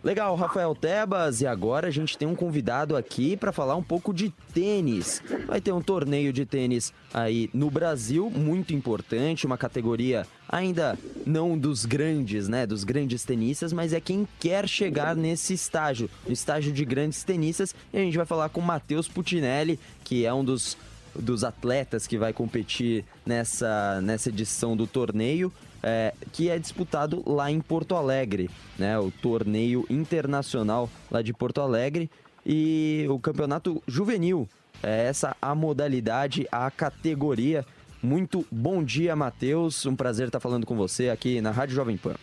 Legal, 0.03 0.35
Rafael 0.35 0.75
Tebas, 0.75 1.41
e 1.41 1.47
agora 1.47 1.87
a 1.87 1.91
gente 1.91 2.17
tem 2.17 2.27
um 2.27 2.35
convidado 2.35 2.95
aqui 2.95 3.35
para 3.35 3.51
falar 3.51 3.75
um 3.75 3.83
pouco 3.83 4.13
de 4.13 4.29
tênis. 4.53 5.23
Vai 5.47 5.59
ter 5.59 5.71
um 5.71 5.81
torneio 5.81 6.31
de 6.31 6.45
tênis 6.45 6.93
aí 7.11 7.49
no 7.51 7.71
Brasil, 7.71 8.29
muito 8.29 8.75
importante, 8.75 9.47
uma 9.47 9.57
categoria 9.57 10.25
ainda 10.47 10.97
não 11.25 11.57
dos 11.57 11.83
grandes, 11.83 12.47
né, 12.47 12.65
dos 12.67 12.83
grandes 12.83 13.23
tenistas, 13.23 13.73
mas 13.73 13.91
é 13.91 13.99
quem 13.99 14.27
quer 14.39 14.69
chegar 14.69 15.15
nesse 15.15 15.53
estágio, 15.53 16.09
no 16.25 16.31
estágio 16.31 16.71
de 16.71 16.85
grandes 16.85 17.23
tenistas. 17.23 17.73
E 17.91 17.97
a 17.97 18.01
gente 18.01 18.17
vai 18.17 18.25
falar 18.25 18.49
com 18.49 18.61
Matheus 18.61 19.07
Putinelli, 19.07 19.79
que 20.03 20.25
é 20.25 20.33
um 20.33 20.45
dos 20.45 20.77
dos 21.19 21.43
atletas 21.43 22.05
que 22.05 22.15
vai 22.15 22.31
competir 22.31 23.03
nessa, 23.25 23.99
nessa 24.01 24.29
edição 24.29 24.77
do 24.77 24.85
torneio 24.85 25.51
é, 25.81 26.13
que 26.31 26.49
é 26.49 26.57
disputado 26.57 27.23
lá 27.25 27.51
em 27.51 27.59
Porto 27.59 27.95
Alegre, 27.95 28.49
né? 28.77 28.97
O 28.99 29.11
torneio 29.11 29.85
internacional 29.89 30.89
lá 31.09 31.21
de 31.21 31.33
Porto 31.33 31.61
Alegre 31.61 32.09
e 32.45 33.05
o 33.09 33.19
campeonato 33.19 33.81
juvenil. 33.87 34.47
É 34.81 35.07
essa 35.07 35.35
a 35.41 35.55
modalidade, 35.55 36.47
a 36.51 36.69
categoria. 36.69 37.65
Muito 38.01 38.45
bom 38.51 38.83
dia, 38.83 39.15
Matheus. 39.15 39.85
Um 39.85 39.95
prazer 39.95 40.27
estar 40.27 40.39
falando 40.39 40.65
com 40.65 40.75
você 40.75 41.09
aqui 41.09 41.41
na 41.41 41.51
Rádio 41.51 41.75
Jovem 41.75 41.97
Pan. 41.97 42.15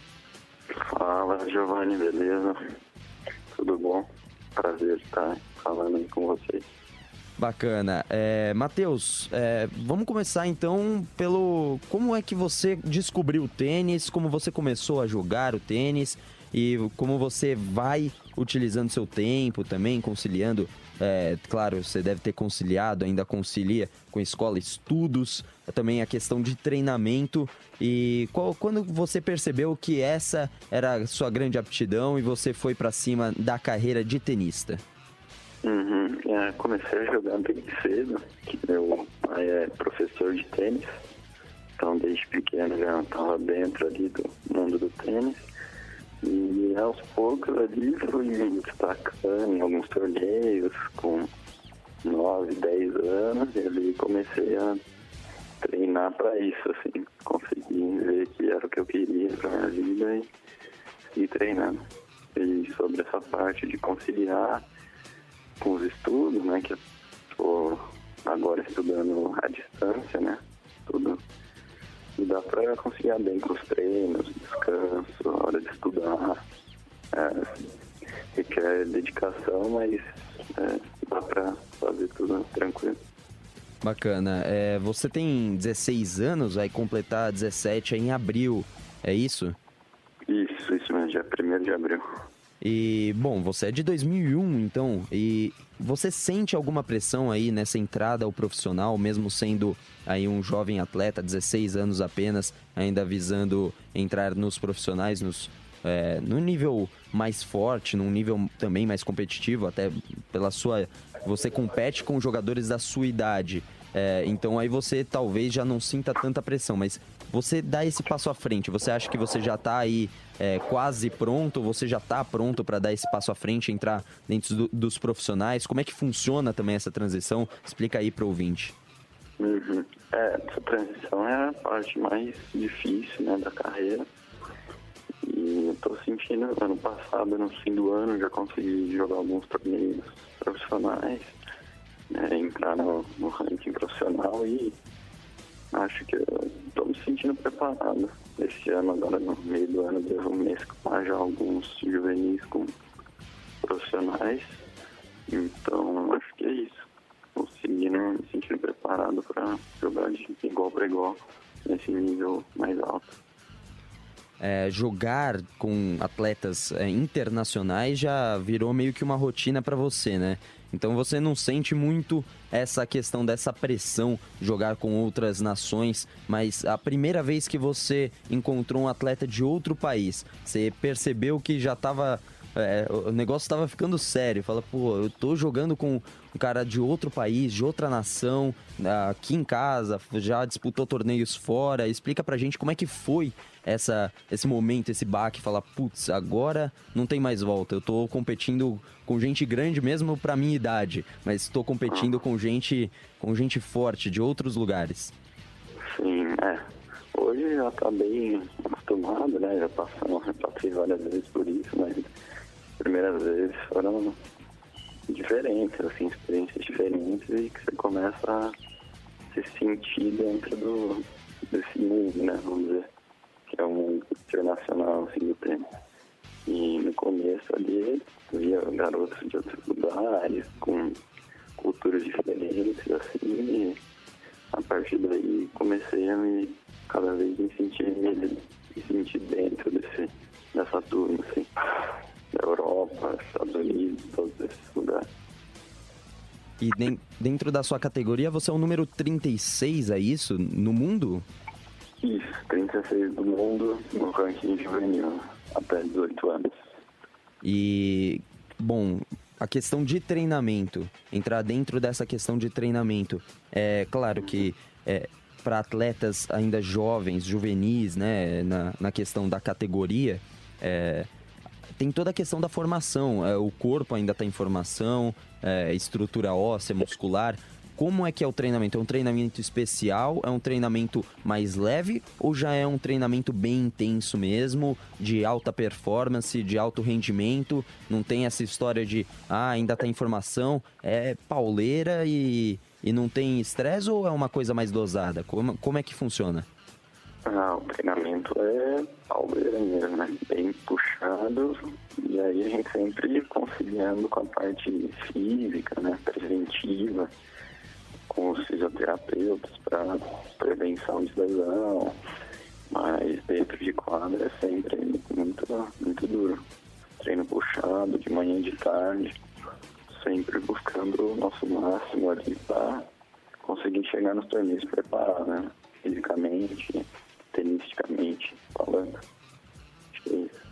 Fala, 0.90 1.38
Giovanni, 1.50 1.96
beleza? 1.96 2.54
Tudo 3.56 3.76
bom? 3.78 4.08
Prazer 4.54 4.99
estar 4.99 5.37
falando 5.62 5.96
aí 5.96 6.08
com 6.08 6.26
vocês. 6.26 6.64
Bacana. 7.36 8.04
É, 8.08 8.54
Matheus, 8.54 9.28
é, 9.32 9.68
vamos 9.84 10.06
começar 10.06 10.46
então 10.46 11.06
pelo. 11.16 11.80
Como 11.90 12.14
é 12.14 12.22
que 12.22 12.34
você 12.34 12.76
descobriu 12.76 13.44
o 13.44 13.48
tênis? 13.48 14.08
Como 14.08 14.28
você 14.28 14.50
começou 14.50 15.00
a 15.00 15.06
jogar 15.06 15.54
o 15.54 15.60
tênis? 15.60 16.16
E 16.52 16.78
como 16.96 17.18
você 17.18 17.56
vai 17.56 18.12
utilizando 18.36 18.88
seu 18.88 19.06
tempo 19.06 19.64
também, 19.64 20.00
conciliando. 20.00 20.68
É, 21.00 21.36
claro, 21.48 21.82
você 21.82 22.00
deve 22.00 22.20
ter 22.20 22.32
conciliado, 22.32 23.04
ainda 23.04 23.24
concilia 23.24 23.90
com 24.12 24.20
escola, 24.20 24.56
estudos, 24.56 25.44
também 25.74 26.00
a 26.00 26.06
questão 26.06 26.40
de 26.40 26.54
treinamento. 26.54 27.48
E 27.80 28.28
qual, 28.32 28.54
quando 28.54 28.84
você 28.84 29.20
percebeu 29.20 29.76
que 29.76 30.00
essa 30.00 30.48
era 30.70 30.94
a 30.94 31.06
sua 31.08 31.28
grande 31.30 31.58
aptidão 31.58 32.16
e 32.16 32.22
você 32.22 32.52
foi 32.52 32.76
para 32.76 32.92
cima 32.92 33.34
da 33.36 33.58
carreira 33.58 34.04
de 34.04 34.20
tenista? 34.20 34.78
Uhum. 35.64 36.18
É, 36.26 36.52
comecei 36.52 36.99
a 36.99 37.04
jogar 37.06 37.38
bem 37.38 37.64
cedo, 37.80 38.21
que 38.42 38.59
meu 38.68 39.06
pai 39.23 39.49
é 39.49 39.66
professor 39.68 40.35
de 40.35 40.44
tênis, 40.49 40.85
então 41.75 41.97
desde 41.97 42.26
pequeno 42.28 42.78
já 42.78 43.00
estava 43.00 43.38
dentro 43.38 43.87
ali 43.87 44.11
do 44.11 44.30
mundo 44.54 44.78
do 44.78 44.90
tênis. 45.02 45.37
E 46.23 46.75
aos 46.76 47.00
poucos 47.14 47.56
ali 47.56 47.94
fui 47.99 48.26
me 48.26 48.61
destacando 48.61 49.56
em 49.56 49.61
alguns 49.61 49.88
torneios 49.88 50.73
com 50.97 51.26
9, 52.04 52.54
10 52.54 52.97
anos 52.97 53.54
e 53.54 53.59
ali 53.61 53.94
comecei 53.94 54.56
a 54.56 54.76
treinar 55.61 56.12
para 56.12 56.38
isso, 56.38 56.71
assim, 56.71 57.04
consegui 57.25 57.99
ver 57.99 58.26
que 58.28 58.50
era 58.50 58.66
o 58.66 58.68
que 58.68 58.80
eu 58.80 58.87
queria 58.87 59.28
para 59.37 59.50
minha 59.50 59.68
vida 59.68 60.26
e 61.16 61.21
ir 61.23 61.28
treinando. 61.28 61.80
E 62.37 62.73
sobre 62.75 63.00
essa 63.00 63.21
parte 63.21 63.66
de 63.66 63.78
conciliar 63.78 64.62
com 65.64 65.76
os 65.76 65.83
estudos, 65.83 66.44
né? 66.44 66.61
Que 66.61 66.75
eu 66.75 66.78
tô 67.37 67.78
agora 68.26 68.62
estudando 68.68 69.35
à 69.42 69.49
distância, 69.49 70.21
né? 70.21 70.38
Tudo. 70.87 71.18
E 72.18 72.25
dá 72.26 72.40
para 72.42 72.76
conciliar 72.76 73.18
bem 73.18 73.40
com 73.40 73.54
os 73.54 73.61
treinos, 73.62 74.26
descanso, 74.26 75.28
a 75.28 75.47
hora 75.47 75.61
de 75.61 75.68
estudar. 75.71 76.44
É, 77.12 78.06
requer 78.37 78.85
dedicação, 78.85 79.71
mas 79.71 79.94
é, 79.94 80.80
dá 81.09 81.23
para 81.23 81.52
fazer 81.80 82.09
tudo 82.09 82.44
tranquilo. 82.52 82.97
Bacana. 83.83 84.42
É, 84.44 84.78
você 84.78 85.09
tem 85.09 85.56
16 85.56 86.21
anos, 86.21 86.54
vai 86.54 86.68
completar 86.68 87.33
17 87.33 87.97
em 87.97 88.12
abril, 88.12 88.64
é 89.02 89.12
isso? 89.12 89.54
Isso, 90.28 90.75
isso 90.75 90.92
mesmo, 90.92 91.09
dia 91.09 91.25
1 91.38 91.62
de 91.62 91.71
abril. 91.71 92.02
E, 92.64 93.14
bom, 93.18 93.42
você 93.42 93.66
é 93.66 93.71
de 93.71 93.83
2001, 93.83 94.61
então, 94.61 95.02
e 95.12 95.52
você 95.78 96.11
sente 96.11 96.56
alguma 96.56 96.83
pressão 96.83 97.30
aí 97.30 97.52
nessa 97.52 97.78
entrada 97.78 98.25
ao 98.25 98.32
profissional, 98.32 98.97
mesmo 98.97 99.30
sendo 99.30 99.76
aí 100.06 100.26
um 100.26 100.43
jovem 100.43 100.80
atleta, 100.80 101.23
16 101.23 101.76
anos 101.76 102.00
apenas, 102.00 102.54
ainda 102.75 103.04
visando 103.04 103.71
entrar 103.95 104.34
nos 104.34 104.58
profissionais, 104.58 105.21
nos, 105.21 105.50
é, 105.84 106.19
no 106.23 106.38
nível 106.38 106.88
mais 107.12 107.43
forte, 107.43 107.99
num 107.99 108.10
nível 108.10 108.49
também 108.58 108.86
mais 108.86 109.04
competitivo, 109.04 109.67
até 109.67 109.91
pela 110.32 110.50
sua. 110.50 110.88
Você 111.26 111.50
compete 111.50 112.02
com 112.02 112.19
jogadores 112.19 112.69
da 112.69 112.78
sua 112.78 113.06
idade. 113.06 113.62
É, 113.93 114.25
então 114.26 114.58
aí 114.58 114.69
você 114.69 115.04
talvez 115.04 115.52
já 115.52 115.67
não 115.67 115.78
sinta 115.78 116.15
tanta 116.15 116.41
pressão, 116.41 116.78
mas 116.78 116.99
você 117.30 117.60
dá 117.60 117.84
esse 117.84 118.02
passo 118.02 118.30
à 118.30 118.34
frente, 118.34 118.71
você 118.71 118.91
acha 118.91 119.08
que 119.08 119.19
você 119.19 119.41
já 119.41 119.54
está 119.54 119.78
aí 119.78 120.08
é, 120.38 120.58
quase 120.58 121.10
pronto, 121.10 121.62
você 121.62 121.86
já 121.86 121.99
está 121.99 122.25
pronto 122.25 122.64
para 122.64 122.78
dar 122.78 122.92
esse 122.92 123.08
passo 123.10 123.30
à 123.30 123.34
frente, 123.34 123.70
entrar 123.73 124.04
dentro 124.28 124.54
do, 124.54 124.70
dos 124.73 124.99
profissionais? 124.99 125.66
Como 125.66 125.80
é 125.80 125.84
que 125.84 125.94
funciona 125.94 126.52
também 126.52 126.75
essa 126.75 126.90
transição? 126.90 127.49
Explica 127.64 127.99
aí 127.99 128.10
para 128.10 128.25
o 128.25 128.28
ouvinte. 128.28 128.75
Uhum. 129.38 129.84
É, 130.12 130.40
essa 130.47 130.60
transição 130.60 131.28
é 131.28 131.49
a 131.49 131.52
parte 131.52 131.99
mais 131.99 132.34
difícil 132.54 133.25
né, 133.25 133.38
da 133.38 133.50
carreira. 133.50 134.06
E 135.26 135.68
eu 135.68 135.76
tô 135.80 135.97
sentindo, 136.04 136.54
ano 136.60 136.76
passado, 136.76 137.38
no 137.38 137.49
fim 137.49 137.75
do 137.75 137.92
ano, 137.92 138.18
já 138.18 138.28
consegui 138.28 138.94
jogar 138.94 139.16
alguns 139.16 139.47
torneios 139.47 140.04
profissionais 140.38 141.20
né, 142.10 142.28
entrar 142.38 142.76
no, 142.76 143.04
no 143.18 143.28
ranking 143.28 143.73
profissional 143.73 144.47
e 144.47 144.73
acho 145.76 146.04
que 146.06 146.17
estou 146.17 146.87
me 146.87 146.97
sentindo 147.04 147.34
preparado. 147.34 148.10
Esse 148.39 148.71
ano, 148.71 148.93
agora 148.93 149.19
no 149.19 149.37
meio 149.45 149.67
do 149.69 149.87
ano, 149.87 150.00
devo 150.00 150.34
mesclar 150.34 151.04
já 151.04 151.15
alguns 151.15 151.67
juvenis 151.78 152.45
com 152.47 152.67
profissionais. 153.63 154.43
Então, 155.32 156.13
acho 156.13 156.34
que 156.37 156.45
é 156.45 156.52
isso. 156.52 156.89
Conseguindo 157.34 157.99
me 157.99 158.26
sentir 158.30 158.58
preparado 158.58 159.23
para 159.23 159.58
jogar 159.80 160.10
de 160.10 160.37
igual 160.43 160.71
para 160.71 160.87
igual 160.87 161.17
nesse 161.67 161.91
nível 161.91 162.45
mais 162.56 162.78
alto. 162.80 163.25
É, 164.41 164.69
jogar 164.71 165.41
com 165.58 165.97
atletas 166.00 166.73
é, 166.73 166.89
internacionais 166.89 167.99
já 167.99 168.37
virou 168.39 168.73
meio 168.75 168.93
que 168.93 169.04
uma 169.04 169.17
rotina 169.17 169.63
para 169.63 169.76
você, 169.76 170.19
né? 170.19 170.39
Então 170.75 170.95
você 170.95 171.21
não 171.21 171.34
sente 171.34 171.75
muito 171.75 172.25
essa 172.50 172.84
questão 172.87 173.25
dessa 173.25 173.52
pressão 173.52 174.19
jogar 174.41 174.76
com 174.76 174.93
outras 174.95 175.41
nações, 175.41 176.06
mas 176.28 176.65
a 176.65 176.76
primeira 176.76 177.23
vez 177.23 177.49
que 177.49 177.56
você 177.56 178.10
encontrou 178.30 178.82
um 178.82 178.89
atleta 178.89 179.26
de 179.26 179.43
outro 179.43 179.75
país, 179.75 180.26
você 180.45 180.73
percebeu 180.80 181.41
que 181.41 181.58
já 181.58 181.73
estava 181.73 182.21
é, 182.56 182.86
o 182.90 183.10
negócio 183.10 183.45
estava 183.45 183.67
ficando 183.67 183.99
sério. 183.99 184.43
Fala, 184.43 184.62
pô, 184.62 184.97
eu 184.97 185.10
tô 185.10 185.34
jogando 185.34 185.76
com 185.76 186.00
um 186.34 186.38
cara 186.38 186.64
de 186.64 186.80
outro 186.80 187.10
país, 187.10 187.52
de 187.52 187.64
outra 187.64 187.88
nação, 187.88 188.54
aqui 189.10 189.34
em 189.34 189.45
casa, 189.45 190.00
já 190.14 190.45
disputou 190.45 190.86
torneios 190.86 191.34
fora. 191.34 191.88
Explica 191.88 192.23
pra 192.23 192.36
gente 192.36 192.58
como 192.58 192.71
é 192.71 192.75
que 192.75 192.86
foi 192.86 193.32
essa, 193.64 194.12
esse 194.30 194.47
momento, 194.47 194.90
esse 194.90 195.04
baque, 195.04 195.40
falar, 195.40 195.62
putz, 195.62 196.10
agora 196.10 196.73
não 196.95 197.06
tem 197.06 197.21
mais 197.21 197.40
volta. 197.40 197.75
Eu 197.75 197.80
tô 197.80 198.06
competindo 198.08 198.80
com 199.06 199.19
gente 199.19 199.45
grande 199.45 199.80
mesmo 199.80 200.17
pra 200.17 200.36
minha 200.36 200.54
idade, 200.54 201.04
mas 201.25 201.43
estou 201.43 201.64
competindo 201.64 202.19
com 202.19 202.36
gente, 202.38 202.90
com 203.19 203.34
gente 203.34 203.60
forte 203.60 204.10
de 204.10 204.21
outros 204.21 204.56
lugares. 204.56 205.12
Sim, 205.97 206.26
é. 206.43 206.58
Hoje 207.17 207.54
já 207.54 207.71
tá 207.71 207.90
bem 207.90 208.43
acostumado, 208.64 209.38
né? 209.38 209.58
Já 209.60 209.69
passamos, 209.69 210.26
já 210.26 210.34
passei 210.34 210.71
várias 210.71 211.00
vezes 211.00 211.28
por 211.28 211.47
isso, 211.47 211.71
mas 211.76 211.97
primeiras 212.84 213.23
vezes 213.23 213.56
foram 213.68 214.14
diferentes, 215.08 215.80
assim, 215.80 216.06
experiências 216.06 216.64
diferentes 216.64 217.28
e 217.30 217.50
que 217.50 217.64
você 217.64 217.73
começa 217.76 218.30
a 218.30 218.52
se 219.32 219.42
sentir 219.58 220.12
dentro 220.12 220.56
do, 220.56 221.04
desse 221.50 221.78
mundo, 221.78 222.23
né? 222.23 222.38
Vamos 222.44 222.68
dizer 222.68 222.84
que 223.49 223.60
é 223.60 223.64
um 223.64 223.75
mundo 223.75 224.06
internacional 224.28 225.08
assim, 225.08 225.26
do 225.26 225.34
tênis. 225.36 225.66
E 226.47 226.78
no 226.78 226.92
começo 226.94 227.56
ali 227.56 228.02
via 228.32 228.60
garotos 228.60 229.28
de 229.28 229.36
outros 229.36 229.66
lugares, 229.66 230.44
com 230.60 230.92
culturas 231.56 232.04
diferentes, 232.04 232.90
assim, 232.92 233.18
e 233.23 233.76
a 234.52 234.60
partir 234.62 234.99
daí 234.99 235.49
comecei 235.54 236.08
a 236.10 236.16
me 236.16 236.54
cada 236.88 237.12
vez 237.14 237.38
me 237.38 237.50
sentir, 237.56 237.86
me 237.86 238.82
sentir 238.86 239.18
dentro 239.20 239.70
desse, 239.70 240.08
dessa 240.54 240.82
turma, 240.82 241.25
assim, 241.30 241.47
Europa, 242.42 243.16
Estados 243.26 243.54
Unidos, 243.54 244.02
todos 244.14 244.32
esses 244.40 244.75
lugares. 244.75 245.08
E 246.60 246.70
den- 246.76 246.99
dentro 247.20 247.50
da 247.50 247.62
sua 247.62 247.78
categoria, 247.78 248.30
você 248.30 248.50
é 248.50 248.54
o 248.54 248.58
número 248.58 248.86
36, 248.86 249.90
é 249.90 249.99
isso? 249.99 250.38
No 250.38 250.73
mundo? 250.73 251.23
Isso, 252.02 252.26
36 252.49 253.12
do 253.14 253.25
mundo 253.25 253.78
no 253.92 254.10
ranking 254.10 254.56
juvenil, 254.58 255.20
até 255.54 255.82
18 255.82 256.30
anos. 256.30 256.52
E, 257.42 258.20
bom, 258.58 259.00
a 259.38 259.47
questão 259.47 259.84
de 259.84 260.00
treinamento, 260.00 260.88
entrar 261.12 261.42
dentro 261.42 261.80
dessa 261.80 262.06
questão 262.06 262.38
de 262.38 262.49
treinamento, 262.49 263.20
é 263.52 263.86
claro 263.90 264.23
que 264.23 264.54
é, 264.86 265.08
para 265.42 265.58
atletas 265.58 266.26
ainda 266.30 266.62
jovens, 266.62 267.25
juvenis, 267.25 267.97
né, 267.97 268.42
na, 268.42 268.73
na 268.80 268.92
questão 268.92 269.28
da 269.28 269.40
categoria, 269.40 270.20
é, 270.60 271.04
tem 271.78 271.90
toda 271.90 272.10
a 272.10 272.12
questão 272.12 272.40
da 272.40 272.48
formação, 272.48 273.26
é, 273.26 273.36
o 273.36 273.50
corpo 273.50 273.94
ainda 273.94 274.12
está 274.12 274.24
em 274.24 274.30
formação, 274.30 275.14
é, 275.42 275.74
estrutura 275.74 276.34
óssea, 276.34 276.74
muscular. 276.74 277.36
Como 277.76 278.06
é 278.06 278.12
que 278.12 278.22
é 278.22 278.26
o 278.26 278.32
treinamento? 278.32 278.78
É 278.78 278.80
um 278.80 278.84
treinamento 278.84 279.40
especial? 279.40 280.20
É 280.22 280.30
um 280.30 280.38
treinamento 280.38 281.04
mais 281.24 281.56
leve? 281.56 282.02
Ou 282.20 282.32
já 282.32 282.52
é 282.52 282.64
um 282.64 282.78
treinamento 282.78 283.32
bem 283.32 283.62
intenso 283.62 284.16
mesmo, 284.16 284.78
de 284.98 285.24
alta 285.24 285.52
performance, 285.52 286.40
de 286.40 286.56
alto 286.56 286.82
rendimento? 286.82 287.64
Não 287.90 288.02
tem 288.02 288.26
essa 288.26 288.44
história 288.44 288.86
de, 288.86 289.04
ah, 289.28 289.50
ainda 289.50 289.76
tá 289.76 289.88
em 289.88 289.92
formação, 289.92 290.62
é 290.84 291.16
pauleira 291.28 292.04
e, 292.06 292.60
e 292.82 292.92
não 292.92 293.08
tem 293.08 293.40
estresse 293.40 293.90
ou 293.90 294.06
é 294.06 294.10
uma 294.10 294.28
coisa 294.28 294.54
mais 294.54 294.70
dosada? 294.70 295.24
Como, 295.24 295.56
como 295.58 295.76
é 295.76 295.82
que 295.82 295.94
funciona? 295.94 296.46
Ah, 297.26 297.56
o 297.56 297.60
treinamento 297.63 298.34
é 298.39 298.84
pauleira 299.08 299.58
né? 299.58 300.19
Bem 300.28 300.52
puxado. 300.67 301.56
E 302.06 302.21
aí 302.21 302.45
a 302.45 302.49
gente 302.49 302.71
sempre 302.71 303.21
conciliando 303.23 304.08
com 304.08 304.21
a 304.21 304.25
parte 304.26 304.91
física, 305.10 305.80
né? 305.80 305.99
Preventiva, 306.04 307.08
com 308.08 308.30
os 308.30 308.47
fisioterapeutas 308.47 309.50
para 309.65 309.97
prevenção 310.39 311.04
de 311.04 311.19
lesão. 311.19 311.95
Mas 312.71 313.25
dentro 313.25 313.56
de 313.56 313.73
quadra 313.73 314.26
é 314.26 314.41
sempre 314.41 314.76
muito, 315.10 315.73
muito 315.80 316.06
duro. 316.06 316.43
Treino 316.99 317.25
puxado, 317.25 317.99
de 317.99 318.13
manhã 318.13 318.39
e 318.39 318.43
de 318.43 318.56
tarde. 318.56 319.15
Sempre 320.02 320.39
buscando 320.41 321.13
o 321.13 321.17
nosso 321.17 321.47
máximo 321.47 322.10
ali 322.10 322.37
para 322.47 322.82
conseguir 323.43 323.84
chegar 323.87 324.15
nos 324.15 324.26
torneios 324.26 324.65
preparado, 324.65 325.25
né? 325.26 325.50
Fisicamente, 325.82 326.84
tenisticamente 327.34 328.34
falando. 328.56 328.97
Acho 328.97 330.02
que 330.04 330.10
é 330.10 330.16
isso. 330.16 330.44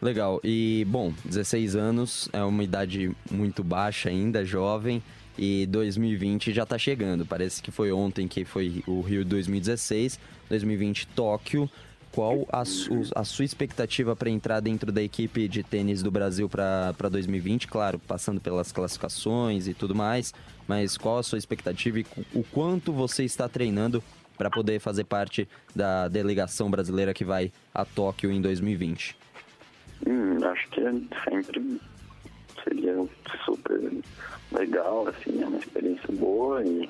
Legal. 0.00 0.40
E, 0.42 0.84
bom, 0.88 1.12
16 1.24 1.76
anos 1.76 2.28
é 2.32 2.42
uma 2.42 2.62
idade 2.64 3.10
muito 3.30 3.62
baixa 3.62 4.08
ainda, 4.08 4.44
jovem. 4.44 5.02
E 5.38 5.64
2020 5.66 6.52
já 6.52 6.66
tá 6.66 6.76
chegando. 6.76 7.24
Parece 7.24 7.62
que 7.62 7.70
foi 7.70 7.90
ontem 7.92 8.28
que 8.28 8.44
foi 8.44 8.82
o 8.86 9.00
Rio 9.00 9.24
2016. 9.24 10.18
2020 10.48 11.06
Tóquio. 11.08 11.70
Qual 12.10 12.46
a, 12.52 12.62
su- 12.66 13.10
a 13.14 13.24
sua 13.24 13.44
expectativa 13.46 14.14
para 14.14 14.28
entrar 14.28 14.60
dentro 14.60 14.92
da 14.92 15.02
equipe 15.02 15.48
de 15.48 15.62
tênis 15.62 16.02
do 16.02 16.10
Brasil 16.10 16.46
para 16.46 17.08
2020? 17.10 17.66
Claro, 17.68 17.98
passando 18.00 18.38
pelas 18.38 18.70
classificações 18.70 19.66
e 19.66 19.72
tudo 19.72 19.94
mais. 19.94 20.34
Mas 20.68 20.98
qual 20.98 21.16
a 21.18 21.22
sua 21.22 21.38
expectativa 21.38 22.00
e 22.00 22.06
o 22.34 22.44
quanto 22.44 22.92
você 22.92 23.24
está 23.24 23.48
treinando 23.48 24.04
para 24.36 24.50
poder 24.50 24.80
fazer 24.80 25.04
parte 25.04 25.48
da 25.74 26.08
delegação 26.08 26.70
brasileira 26.70 27.14
que 27.14 27.24
vai 27.24 27.52
a 27.74 27.84
Tóquio 27.84 28.30
em 28.30 28.40
2020? 28.40 29.16
Hum, 30.06 30.44
acho 30.44 30.68
que 30.70 30.80
é 30.80 30.92
sempre 31.28 31.80
seria 32.64 32.96
super 33.44 33.80
legal, 34.52 35.08
assim, 35.08 35.42
é 35.42 35.46
uma 35.46 35.58
experiência 35.58 36.12
boa 36.12 36.62
e 36.64 36.88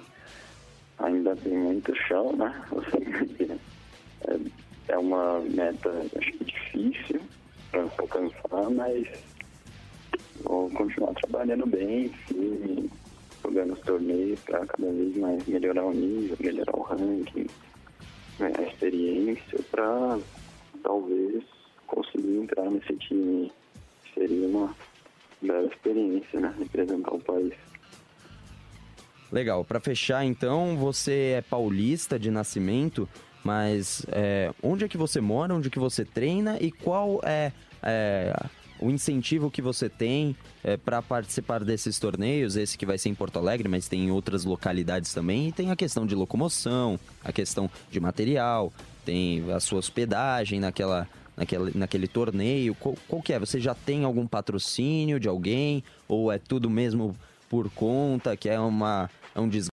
ainda 0.98 1.34
tem 1.36 1.56
muito 1.56 1.94
chão, 1.96 2.34
né? 2.36 2.62
Assim, 2.72 3.58
é, 4.28 4.92
é 4.92 4.98
uma 4.98 5.40
meta, 5.40 5.90
acho 6.18 6.32
que 6.32 6.44
difícil 6.44 7.20
para 7.70 7.82
alcançar, 7.82 8.70
mas 8.70 9.08
vou 10.42 10.70
continuar 10.70 11.14
trabalhando 11.14 11.66
bem, 11.66 12.08
firme, 12.26 12.90
jogando 13.42 13.72
os 13.74 13.80
torneios 13.80 14.40
para 14.40 14.66
cada 14.66 14.90
vez 14.92 15.16
mais 15.16 15.46
melhorar 15.46 15.84
o 15.84 15.92
nível, 15.92 16.36
melhorar 16.40 16.76
o 16.76 16.82
ranking, 16.82 17.46
ganhar 18.38 18.62
experiência 18.62 19.58
para 19.70 20.18
talvez 20.82 21.42
conseguir 21.86 22.38
entrar 22.38 22.70
nesse 22.70 22.94
time. 22.96 23.52
Seria 24.14 24.46
uma 24.46 24.74
bela 25.40 25.66
experiência, 25.66 26.40
né? 26.40 26.54
Representar 26.58 27.14
o 27.14 27.20
país. 27.20 27.54
Legal. 29.30 29.64
Para 29.64 29.80
fechar, 29.80 30.24
então, 30.24 30.76
você 30.76 31.36
é 31.38 31.40
paulista 31.40 32.18
de 32.18 32.30
nascimento, 32.30 33.08
mas 33.42 34.04
é, 34.10 34.52
onde 34.62 34.84
é 34.84 34.88
que 34.88 34.98
você 34.98 35.20
mora, 35.20 35.54
onde 35.54 35.70
que 35.70 35.78
você 35.78 36.04
treina 36.04 36.58
e 36.60 36.70
qual 36.70 37.18
é, 37.24 37.50
é, 37.82 38.34
o 38.82 38.90
incentivo 38.90 39.50
que 39.50 39.62
você 39.62 39.88
tem 39.88 40.36
para 40.84 41.00
participar 41.00 41.64
desses 41.64 41.98
torneios? 41.98 42.56
Esse 42.56 42.76
que 42.76 42.86
vai 42.86 42.98
ser 42.98 43.08
em 43.08 43.14
Porto 43.14 43.38
Alegre, 43.38 43.68
mas 43.68 43.88
tem 43.88 44.06
em 44.06 44.10
outras 44.10 44.44
localidades 44.44 45.14
também. 45.14 45.48
E 45.48 45.52
tem 45.52 45.70
a 45.70 45.76
questão 45.76 46.06
de 46.06 46.14
locomoção, 46.14 46.98
a 47.24 47.32
questão 47.32 47.70
de 47.90 48.00
material, 48.00 48.72
tem 49.04 49.50
a 49.52 49.60
sua 49.60 49.78
hospedagem 49.78 50.60
naquela, 50.60 51.08
naquele, 51.36 51.72
naquele 51.74 52.08
torneio. 52.08 52.74
Qual, 52.74 52.96
qual 53.08 53.22
que 53.22 53.32
é? 53.32 53.38
Você 53.38 53.60
já 53.60 53.74
tem 53.74 54.04
algum 54.04 54.26
patrocínio 54.26 55.18
de 55.18 55.28
alguém 55.28 55.82
ou 56.08 56.30
é 56.30 56.38
tudo 56.38 56.68
mesmo 56.68 57.16
por 57.48 57.70
conta, 57.70 58.36
que 58.36 58.48
é 58.48 58.58
uma 58.58 59.10
é 59.34 59.40
um 59.40 59.48
desgaste 59.48 59.70